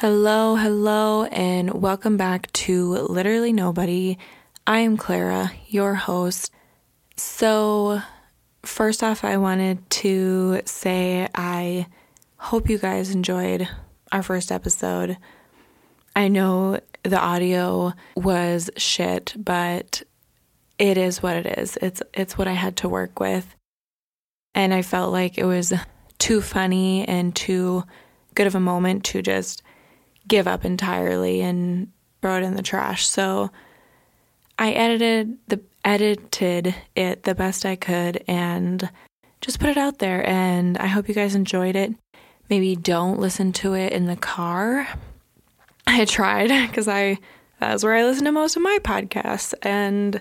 Hello, 0.00 0.56
hello, 0.56 1.24
and 1.24 1.82
welcome 1.82 2.16
back 2.16 2.50
to 2.52 2.92
Literally 2.94 3.52
Nobody. 3.52 4.16
I 4.66 4.78
am 4.78 4.96
Clara, 4.96 5.52
your 5.68 5.94
host. 5.94 6.54
So, 7.18 8.00
first 8.62 9.02
off, 9.02 9.24
I 9.24 9.36
wanted 9.36 9.90
to 9.90 10.62
say 10.64 11.28
I 11.34 11.86
hope 12.38 12.70
you 12.70 12.78
guys 12.78 13.10
enjoyed 13.10 13.68
our 14.10 14.22
first 14.22 14.50
episode. 14.50 15.18
I 16.16 16.28
know 16.28 16.80
the 17.02 17.20
audio 17.20 17.92
was 18.16 18.70
shit, 18.78 19.34
but 19.36 20.02
it 20.78 20.96
is 20.96 21.22
what 21.22 21.36
it 21.36 21.58
is. 21.58 21.76
It's 21.82 22.00
it's 22.14 22.38
what 22.38 22.48
I 22.48 22.54
had 22.54 22.76
to 22.78 22.88
work 22.88 23.20
with. 23.20 23.54
And 24.54 24.72
I 24.72 24.80
felt 24.80 25.12
like 25.12 25.36
it 25.36 25.44
was 25.44 25.74
too 26.16 26.40
funny 26.40 27.06
and 27.06 27.36
too 27.36 27.84
good 28.34 28.46
of 28.46 28.54
a 28.54 28.60
moment 28.60 29.04
to 29.04 29.20
just 29.20 29.62
give 30.30 30.46
up 30.46 30.64
entirely 30.64 31.42
and 31.42 31.92
throw 32.22 32.38
it 32.38 32.44
in 32.44 32.54
the 32.54 32.62
trash. 32.62 33.06
So 33.06 33.50
I 34.58 34.70
edited 34.70 35.36
the 35.48 35.60
edited 35.84 36.74
it 36.94 37.24
the 37.24 37.34
best 37.34 37.66
I 37.66 37.76
could 37.76 38.22
and 38.28 38.88
just 39.40 39.58
put 39.58 39.70
it 39.70 39.76
out 39.76 39.98
there 39.98 40.26
and 40.26 40.78
I 40.78 40.86
hope 40.86 41.08
you 41.08 41.14
guys 41.14 41.34
enjoyed 41.34 41.76
it. 41.76 41.92
Maybe 42.48 42.76
don't 42.76 43.18
listen 43.18 43.52
to 43.54 43.74
it 43.74 43.92
in 43.92 44.06
the 44.06 44.16
car. 44.16 44.86
I 45.86 46.04
tried 46.04 46.48
because 46.68 46.88
I 46.88 47.18
that's 47.58 47.82
where 47.82 47.94
I 47.94 48.04
listen 48.04 48.24
to 48.24 48.32
most 48.32 48.56
of 48.56 48.62
my 48.62 48.78
podcasts 48.82 49.52
and 49.62 50.20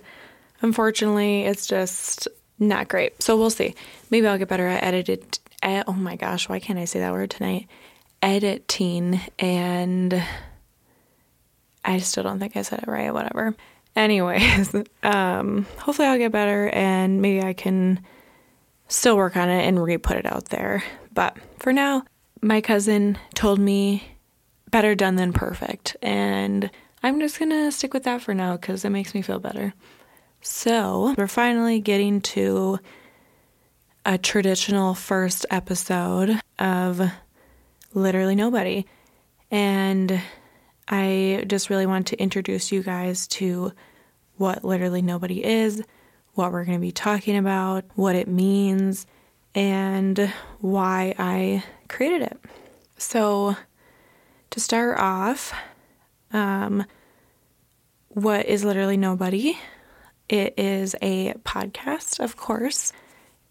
unfortunately 0.62 1.43
it's 1.43 1.67
just 1.67 2.27
not 2.57 2.87
great. 2.87 3.21
So 3.21 3.37
we'll 3.37 3.49
see. 3.49 3.76
Maybe 4.09 4.27
I'll 4.27 4.37
get 4.37 4.49
better 4.49 4.67
at 4.67 4.84
edited 4.84 5.39
oh 5.62 5.93
my 5.93 6.15
gosh, 6.15 6.49
why 6.49 6.59
can't 6.59 6.79
I 6.79 6.85
say 6.85 6.99
that 6.99 7.12
word 7.12 7.29
tonight? 7.29 7.67
Editing 8.21 9.19
and 9.37 10.23
I 11.83 11.99
still 11.99 12.23
don't 12.23 12.39
think 12.39 12.55
I 12.57 12.61
said 12.61 12.79
it 12.79 12.87
right, 12.87 13.13
whatever. 13.13 13.55
Anyways, 13.95 14.73
um, 15.03 15.65
hopefully 15.77 16.07
I'll 16.07 16.17
get 16.17 16.31
better 16.31 16.70
and 16.70 17.21
maybe 17.21 17.45
I 17.45 17.53
can 17.53 18.01
still 18.87 19.17
work 19.17 19.37
on 19.37 19.49
it 19.49 19.67
and 19.67 19.81
re 19.81 19.98
put 19.98 20.17
it 20.17 20.26
out 20.26 20.45
there. 20.45 20.84
But 21.13 21.37
for 21.57 21.73
now, 21.73 22.03
my 22.41 22.61
cousin 22.61 23.17
told 23.34 23.59
me 23.59 24.03
better 24.70 24.95
done 24.95 25.15
than 25.15 25.33
perfect. 25.33 25.95
And 26.01 26.70
I'm 27.01 27.20
just 27.20 27.37
to 27.39 27.71
stick 27.71 27.93
with 27.93 28.04
that 28.04 28.21
for 28.21 28.33
now 28.33 28.55
because 28.57 28.85
it 28.85 28.89
makes 28.89 29.13
me 29.13 29.21
feel 29.21 29.39
better. 29.39 29.73
So 30.41 31.15
we're 31.17 31.27
finally 31.27 31.79
getting 31.79 32.21
to 32.21 32.79
a 34.05 34.17
traditional 34.17 34.93
first 34.93 35.45
episode 35.49 36.39
of 36.57 37.11
literally 37.93 38.35
nobody. 38.35 38.85
And 39.51 40.21
I 40.87 41.43
just 41.48 41.70
really 41.70 41.85
want 41.85 42.07
to 42.07 42.20
introduce 42.21 42.71
you 42.71 42.84
guys 42.84 43.27
to 43.27 43.73
what 44.37 44.63
literally 44.63 45.01
nobody 45.01 45.43
is, 45.43 45.84
what 46.34 46.51
we're 46.51 46.65
going 46.65 46.77
to 46.77 46.82
be 46.82 46.91
talking 46.91 47.37
about, 47.37 47.84
what 47.95 48.15
it 48.15 48.27
means, 48.27 49.05
and 49.54 50.32
why 50.60 51.13
I 51.17 51.63
created 51.87 52.21
it. 52.23 52.40
So, 52.98 53.55
to 54.51 54.60
start 54.60 54.98
off, 54.99 55.54
um, 56.32 56.85
what 58.10 58.45
is 58.45 58.63
literally 58.63 58.98
nobody? 58.98 59.57
It 60.27 60.54
is 60.57 60.95
a 61.01 61.34
podcast, 61.43 62.20
of 62.20 62.37
course, 62.37 62.93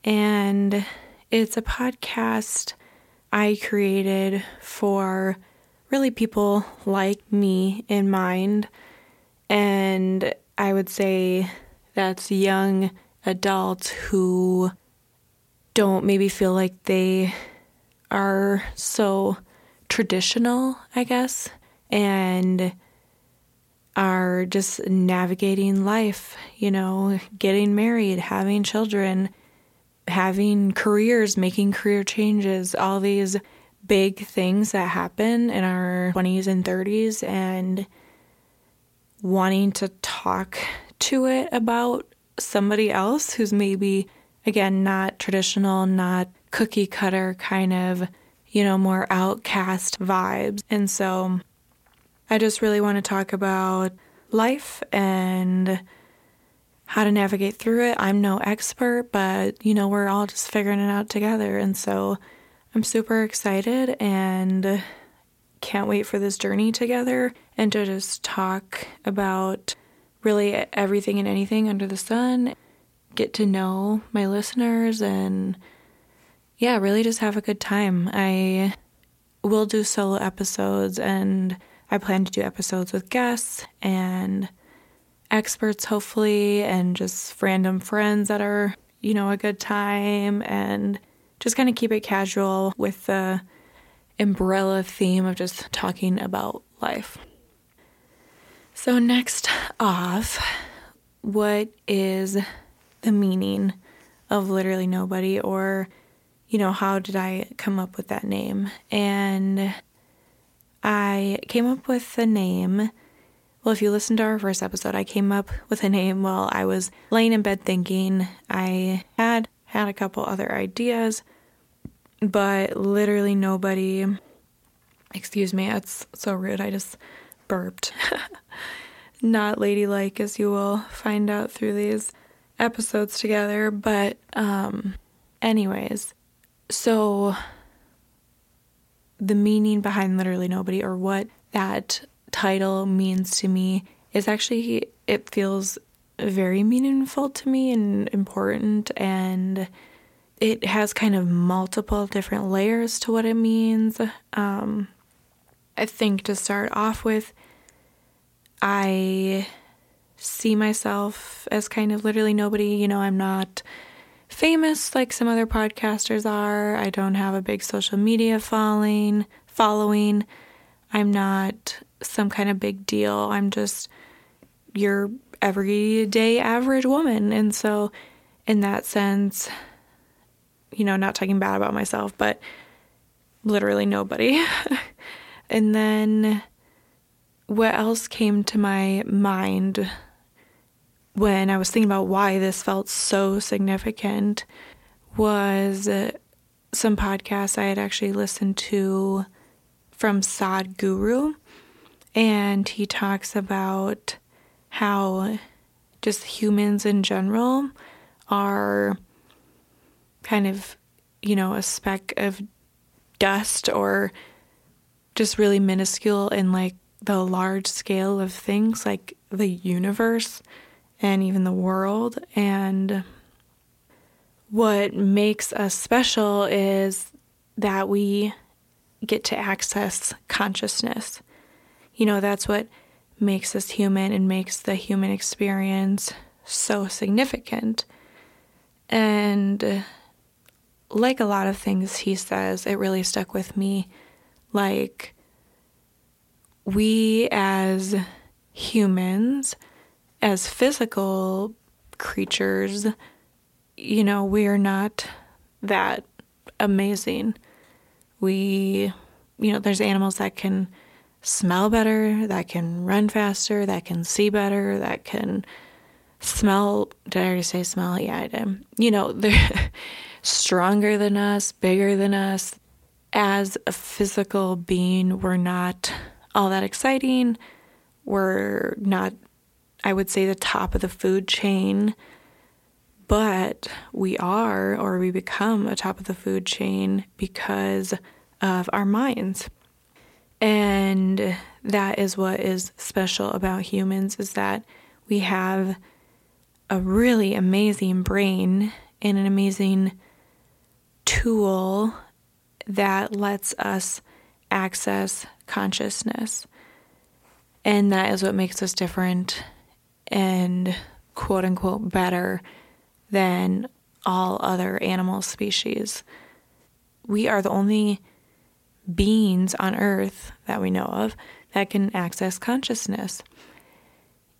and 0.04 0.84
it's 1.30 1.56
a 1.56 1.62
podcast 1.62 2.74
I 3.32 3.58
created 3.62 4.42
for 4.60 5.36
really 5.90 6.10
people 6.10 6.64
like 6.86 7.20
me 7.32 7.84
in 7.88 8.10
mind. 8.10 8.68
And 9.48 10.34
I 10.56 10.72
would 10.72 10.88
say 10.88 11.50
that's 11.94 12.30
young 12.30 12.90
adults 13.24 13.90
who 13.90 14.70
don't 15.74 16.04
maybe 16.04 16.28
feel 16.28 16.54
like 16.54 16.82
they 16.84 17.34
are 18.10 18.62
so 18.74 19.36
traditional, 19.88 20.76
I 20.94 21.04
guess, 21.04 21.48
and 21.90 22.72
are 23.96 24.46
just 24.46 24.86
navigating 24.86 25.84
life, 25.84 26.36
you 26.56 26.70
know, 26.70 27.18
getting 27.38 27.74
married, 27.74 28.18
having 28.18 28.62
children, 28.62 29.30
having 30.08 30.72
careers, 30.72 31.36
making 31.36 31.72
career 31.72 32.04
changes, 32.04 32.74
all 32.74 33.00
these 33.00 33.36
big 33.86 34.18
things 34.18 34.72
that 34.72 34.88
happen 34.88 35.50
in 35.50 35.64
our 35.64 36.12
20s 36.14 36.46
and 36.46 36.64
30s, 36.64 37.26
and 37.26 37.86
wanting 39.22 39.72
to 39.72 39.88
talk 40.02 40.58
to 40.98 41.26
it 41.26 41.48
about 41.52 42.06
somebody 42.38 42.90
else 42.90 43.32
who's 43.32 43.52
maybe, 43.52 44.06
again, 44.46 44.82
not 44.84 45.18
traditional, 45.18 45.86
not 45.86 46.28
cookie 46.50 46.86
cutter 46.86 47.34
kind 47.38 47.72
of, 47.72 48.08
you 48.48 48.64
know, 48.64 48.78
more 48.78 49.06
outcast 49.10 49.98
vibes. 50.00 50.62
And 50.70 50.90
so 50.90 51.40
I 52.30 52.38
just 52.38 52.62
really 52.62 52.80
want 52.80 52.96
to 52.96 53.02
talk 53.02 53.32
about 53.32 53.92
life 54.30 54.82
and 54.92 55.80
how 56.88 57.04
to 57.04 57.12
navigate 57.12 57.56
through 57.56 57.90
it. 57.90 57.96
I'm 58.00 58.22
no 58.22 58.38
expert, 58.38 59.12
but 59.12 59.62
you 59.62 59.74
know, 59.74 59.88
we're 59.88 60.08
all 60.08 60.26
just 60.26 60.50
figuring 60.50 60.80
it 60.80 60.90
out 60.90 61.10
together. 61.10 61.58
And 61.58 61.76
so 61.76 62.16
I'm 62.74 62.82
super 62.82 63.22
excited 63.22 63.94
and 64.00 64.82
can't 65.60 65.86
wait 65.86 66.06
for 66.06 66.18
this 66.18 66.38
journey 66.38 66.72
together 66.72 67.34
and 67.58 67.70
to 67.72 67.84
just 67.84 68.22
talk 68.22 68.88
about 69.04 69.74
really 70.22 70.54
everything 70.72 71.18
and 71.18 71.28
anything 71.28 71.68
under 71.68 71.86
the 71.86 71.96
sun, 71.98 72.54
get 73.14 73.34
to 73.34 73.44
know 73.44 74.00
my 74.12 74.26
listeners, 74.26 75.02
and 75.02 75.58
yeah, 76.56 76.78
really 76.78 77.02
just 77.02 77.18
have 77.18 77.36
a 77.36 77.42
good 77.42 77.60
time. 77.60 78.08
I 78.14 78.74
will 79.44 79.66
do 79.66 79.84
solo 79.84 80.16
episodes 80.16 80.98
and 80.98 81.58
I 81.90 81.98
plan 81.98 82.24
to 82.24 82.32
do 82.32 82.40
episodes 82.40 82.94
with 82.94 83.10
guests 83.10 83.66
and 83.82 84.48
experts, 85.30 85.84
hopefully, 85.84 86.62
and 86.62 86.96
just 86.96 87.40
random 87.42 87.80
friends 87.80 88.28
that 88.28 88.40
are, 88.40 88.74
you 89.00 89.14
know, 89.14 89.30
a 89.30 89.36
good 89.36 89.60
time, 89.60 90.42
and 90.42 90.98
just 91.40 91.56
kind 91.56 91.68
of 91.68 91.74
keep 91.74 91.92
it 91.92 92.00
casual 92.00 92.72
with 92.76 93.06
the 93.06 93.40
umbrella 94.18 94.82
theme 94.82 95.24
of 95.24 95.36
just 95.36 95.70
talking 95.72 96.20
about 96.20 96.62
life. 96.80 97.18
So, 98.74 98.98
next 98.98 99.48
off, 99.80 100.44
what 101.20 101.68
is 101.86 102.36
the 103.02 103.12
meaning 103.12 103.74
of 104.30 104.50
literally 104.50 104.86
nobody, 104.86 105.40
or, 105.40 105.88
you 106.48 106.58
know, 106.58 106.72
how 106.72 106.98
did 106.98 107.16
I 107.16 107.50
come 107.56 107.78
up 107.78 107.96
with 107.96 108.08
that 108.08 108.24
name? 108.24 108.70
And 108.90 109.74
I 110.82 111.38
came 111.48 111.66
up 111.66 111.88
with 111.88 112.14
the 112.14 112.26
name 112.26 112.90
well, 113.68 113.74
if 113.74 113.82
you 113.82 113.90
listen 113.90 114.16
to 114.16 114.22
our 114.22 114.38
first 114.38 114.62
episode, 114.62 114.94
I 114.94 115.04
came 115.04 115.30
up 115.30 115.50
with 115.68 115.84
a 115.84 115.90
name 115.90 116.22
while 116.22 116.48
I 116.50 116.64
was 116.64 116.90
laying 117.10 117.34
in 117.34 117.42
bed 117.42 117.60
thinking. 117.60 118.26
I 118.48 119.04
had 119.18 119.46
had 119.66 119.88
a 119.88 119.92
couple 119.92 120.24
other 120.24 120.50
ideas, 120.50 121.22
but 122.22 122.78
literally 122.78 123.34
nobody. 123.34 124.06
Excuse 125.14 125.52
me, 125.52 125.68
that's 125.68 126.06
so 126.14 126.32
rude. 126.32 126.62
I 126.62 126.70
just 126.70 126.96
burped. 127.46 127.92
Not 129.20 129.58
ladylike, 129.58 130.18
as 130.18 130.38
you 130.38 130.50
will 130.50 130.78
find 130.88 131.28
out 131.28 131.50
through 131.50 131.74
these 131.74 132.10
episodes 132.58 133.18
together. 133.18 133.70
But, 133.70 134.16
um, 134.32 134.94
anyways, 135.42 136.14
so 136.70 137.36
the 139.20 139.34
meaning 139.34 139.82
behind 139.82 140.16
literally 140.16 140.48
nobody, 140.48 140.82
or 140.82 140.96
what 140.96 141.28
that 141.52 142.06
title 142.30 142.86
means 142.86 143.38
to 143.38 143.48
me 143.48 143.84
is 144.12 144.28
actually, 144.28 144.88
it 145.06 145.30
feels 145.30 145.78
very 146.18 146.62
meaningful 146.62 147.30
to 147.30 147.48
me 147.48 147.72
and 147.72 148.08
important. 148.12 148.90
And 148.96 149.68
it 150.40 150.64
has 150.64 150.92
kind 150.92 151.14
of 151.14 151.28
multiple 151.28 152.06
different 152.06 152.48
layers 152.48 152.98
to 153.00 153.12
what 153.12 153.24
it 153.24 153.34
means. 153.34 154.00
Um, 154.32 154.88
I 155.76 155.86
think 155.86 156.22
to 156.24 156.34
start 156.34 156.70
off 156.72 157.04
with, 157.04 157.32
I 158.60 159.46
see 160.16 160.56
myself 160.56 161.46
as 161.50 161.68
kind 161.68 161.92
of 161.92 162.04
literally 162.04 162.34
nobody. 162.34 162.76
You 162.76 162.88
know, 162.88 162.98
I'm 162.98 163.16
not 163.16 163.62
famous 164.28 164.94
like 164.94 165.12
some 165.12 165.28
other 165.28 165.46
podcasters 165.46 166.28
are. 166.28 166.76
I 166.76 166.90
don't 166.90 167.14
have 167.14 167.34
a 167.34 167.42
big 167.42 167.62
social 167.62 167.98
media 167.98 168.40
following. 168.40 169.26
Following. 169.46 170.26
I'm 170.92 171.10
not 171.10 171.78
some 172.02 172.30
kind 172.30 172.48
of 172.48 172.60
big 172.60 172.86
deal. 172.86 173.14
I'm 173.14 173.50
just 173.50 173.88
your 174.74 175.10
everyday 175.42 176.38
average 176.38 176.86
woman. 176.86 177.32
And 177.32 177.54
so, 177.54 177.92
in 178.46 178.60
that 178.60 178.86
sense, 178.86 179.48
you 180.72 180.84
know, 180.84 180.96
not 180.96 181.14
talking 181.14 181.38
bad 181.38 181.56
about 181.56 181.74
myself, 181.74 182.16
but 182.16 182.40
literally 183.44 183.86
nobody. 183.86 184.44
And 185.50 185.74
then 185.74 186.42
what 187.46 187.74
else 187.74 188.08
came 188.08 188.44
to 188.44 188.58
my 188.58 189.02
mind 189.06 189.90
when 191.14 191.50
I 191.50 191.58
was 191.58 191.70
thinking 191.70 191.88
about 191.90 192.06
why 192.06 192.38
this 192.38 192.62
felt 192.62 192.88
so 192.88 193.38
significant 193.40 194.44
was 195.16 195.88
uh, 195.88 196.12
some 196.72 196.96
podcasts 196.96 197.58
I 197.58 197.64
had 197.64 197.78
actually 197.78 198.12
listened 198.12 198.56
to 198.58 199.24
from 199.90 200.20
Sadhguru. 200.20 201.34
And 202.14 202.68
he 202.68 202.86
talks 202.86 203.36
about 203.36 204.16
how 204.70 205.38
just 206.02 206.24
humans 206.24 206.86
in 206.86 207.02
general 207.02 207.70
are 208.28 208.96
kind 210.22 210.46
of, 210.46 210.76
you 211.22 211.36
know, 211.36 211.54
a 211.54 211.62
speck 211.62 212.12
of 212.16 212.40
dust 213.18 213.68
or 213.68 214.12
just 215.14 215.38
really 215.38 215.58
minuscule 215.58 216.28
in 216.28 216.52
like 216.52 216.76
the 217.02 217.24
large 217.24 217.66
scale 217.66 218.20
of 218.20 218.32
things 218.32 218.84
like 218.84 219.16
the 219.30 219.48
universe 219.48 220.42
and 221.00 221.22
even 221.22 221.44
the 221.44 221.52
world. 221.52 222.18
And 222.36 223.04
what 224.50 224.94
makes 224.94 225.52
us 225.52 225.74
special 225.74 226.44
is 226.44 227.12
that 227.56 227.88
we 227.88 228.32
get 229.04 229.24
to 229.24 229.38
access 229.38 230.14
consciousness. 230.28 231.22
You 231.98 232.06
know, 232.06 232.20
that's 232.20 232.46
what 232.46 232.68
makes 233.18 233.56
us 233.56 233.70
human 233.70 234.12
and 234.12 234.28
makes 234.28 234.60
the 234.60 234.76
human 234.76 235.10
experience 235.10 236.12
so 236.44 236.86
significant. 236.86 237.84
And 238.88 239.62
uh, 239.64 239.80
like 240.90 241.18
a 241.18 241.24
lot 241.24 241.48
of 241.48 241.56
things 241.56 241.96
he 241.96 242.14
says, 242.14 242.66
it 242.66 242.76
really 242.76 243.02
stuck 243.02 243.34
with 243.34 243.56
me. 243.56 243.88
Like, 244.52 245.12
we 246.64 247.28
as 247.32 247.96
humans, 248.52 249.56
as 250.22 250.46
physical 250.46 251.52
creatures, 251.98 252.86
you 253.76 254.04
know, 254.04 254.24
we 254.24 254.46
are 254.46 254.56
not 254.56 255.04
that 255.64 256.04
amazing. 256.60 257.34
We, 258.20 258.92
you 259.40 259.52
know, 259.52 259.58
there's 259.58 259.80
animals 259.80 260.18
that 260.18 260.36
can 260.36 260.68
smell 261.22 261.70
better, 261.70 262.26
that 262.26 262.48
can 262.48 262.84
run 262.84 263.08
faster, 263.08 263.66
that 263.66 263.84
can 263.84 264.04
see 264.04 264.30
better, 264.30 264.78
that 264.78 265.04
can 265.04 265.44
smell. 266.20 266.90
Did 267.08 267.22
I 267.22 267.26
already 267.26 267.42
say 267.42 267.62
smell? 267.62 267.98
Yeah, 268.00 268.18
I 268.20 268.26
did. 268.28 268.64
You 268.76 268.90
know, 268.90 269.12
they're 269.12 269.70
stronger 270.22 270.98
than 270.98 271.16
us, 271.16 271.52
bigger 271.52 271.96
than 271.96 272.14
us. 272.14 272.58
As 273.12 273.56
a 273.66 273.72
physical 273.72 274.54
being, 274.56 275.20
we're 275.20 275.36
not 275.36 275.92
all 276.34 276.50
that 276.50 276.62
exciting. 276.62 277.38
We're 278.04 278.74
not, 278.78 279.14
I 279.82 279.92
would 279.92 280.10
say, 280.10 280.26
the 280.26 280.34
top 280.34 280.74
of 280.74 280.82
the 280.82 280.88
food 280.88 281.26
chain 281.26 281.94
but 283.08 283.68
we 283.90 284.18
are, 284.18 284.76
or 284.76 284.98
we 284.98 285.10
become, 285.10 285.66
a 285.66 285.74
top 285.74 285.98
of 285.98 286.04
the 286.04 286.14
food 286.14 286.44
chain 286.44 287.06
because 287.16 287.94
of 288.42 288.68
our 288.72 288.84
minds. 288.84 289.48
And 290.40 291.36
that 291.64 291.98
is 291.98 292.16
what 292.16 292.40
is 292.40 292.72
special 292.76 293.30
about 293.30 293.62
humans 293.62 294.16
is 294.18 294.34
that 294.34 294.64
we 295.08 295.20
have 295.20 295.76
a 296.70 296.78
really 296.78 297.34
amazing 297.34 298.02
brain 298.02 298.72
and 299.02 299.18
an 299.18 299.26
amazing 299.26 299.92
tool 301.04 301.94
that 302.66 303.16
lets 303.16 303.54
us 303.58 304.00
access 304.50 305.26
consciousness. 305.46 306.46
And 307.64 307.92
that 307.92 308.12
is 308.12 308.22
what 308.22 308.34
makes 308.34 308.62
us 308.62 308.72
different 308.72 309.42
and 310.06 310.74
quote 311.14 311.44
unquote 311.44 311.90
better 311.90 312.40
than 313.10 313.68
all 314.06 314.38
other 314.40 314.82
animal 314.82 315.22
species. 315.22 316.02
We 317.06 317.26
are 317.28 317.42
the 317.42 317.50
only 317.50 318.00
beings 318.94 319.54
on 319.56 319.74
earth 319.74 320.32
that 320.46 320.60
we 320.60 320.70
know 320.70 320.84
of 320.84 321.16
that 321.52 321.70
can 321.70 321.94
access 321.94 322.38
consciousness. 322.38 323.22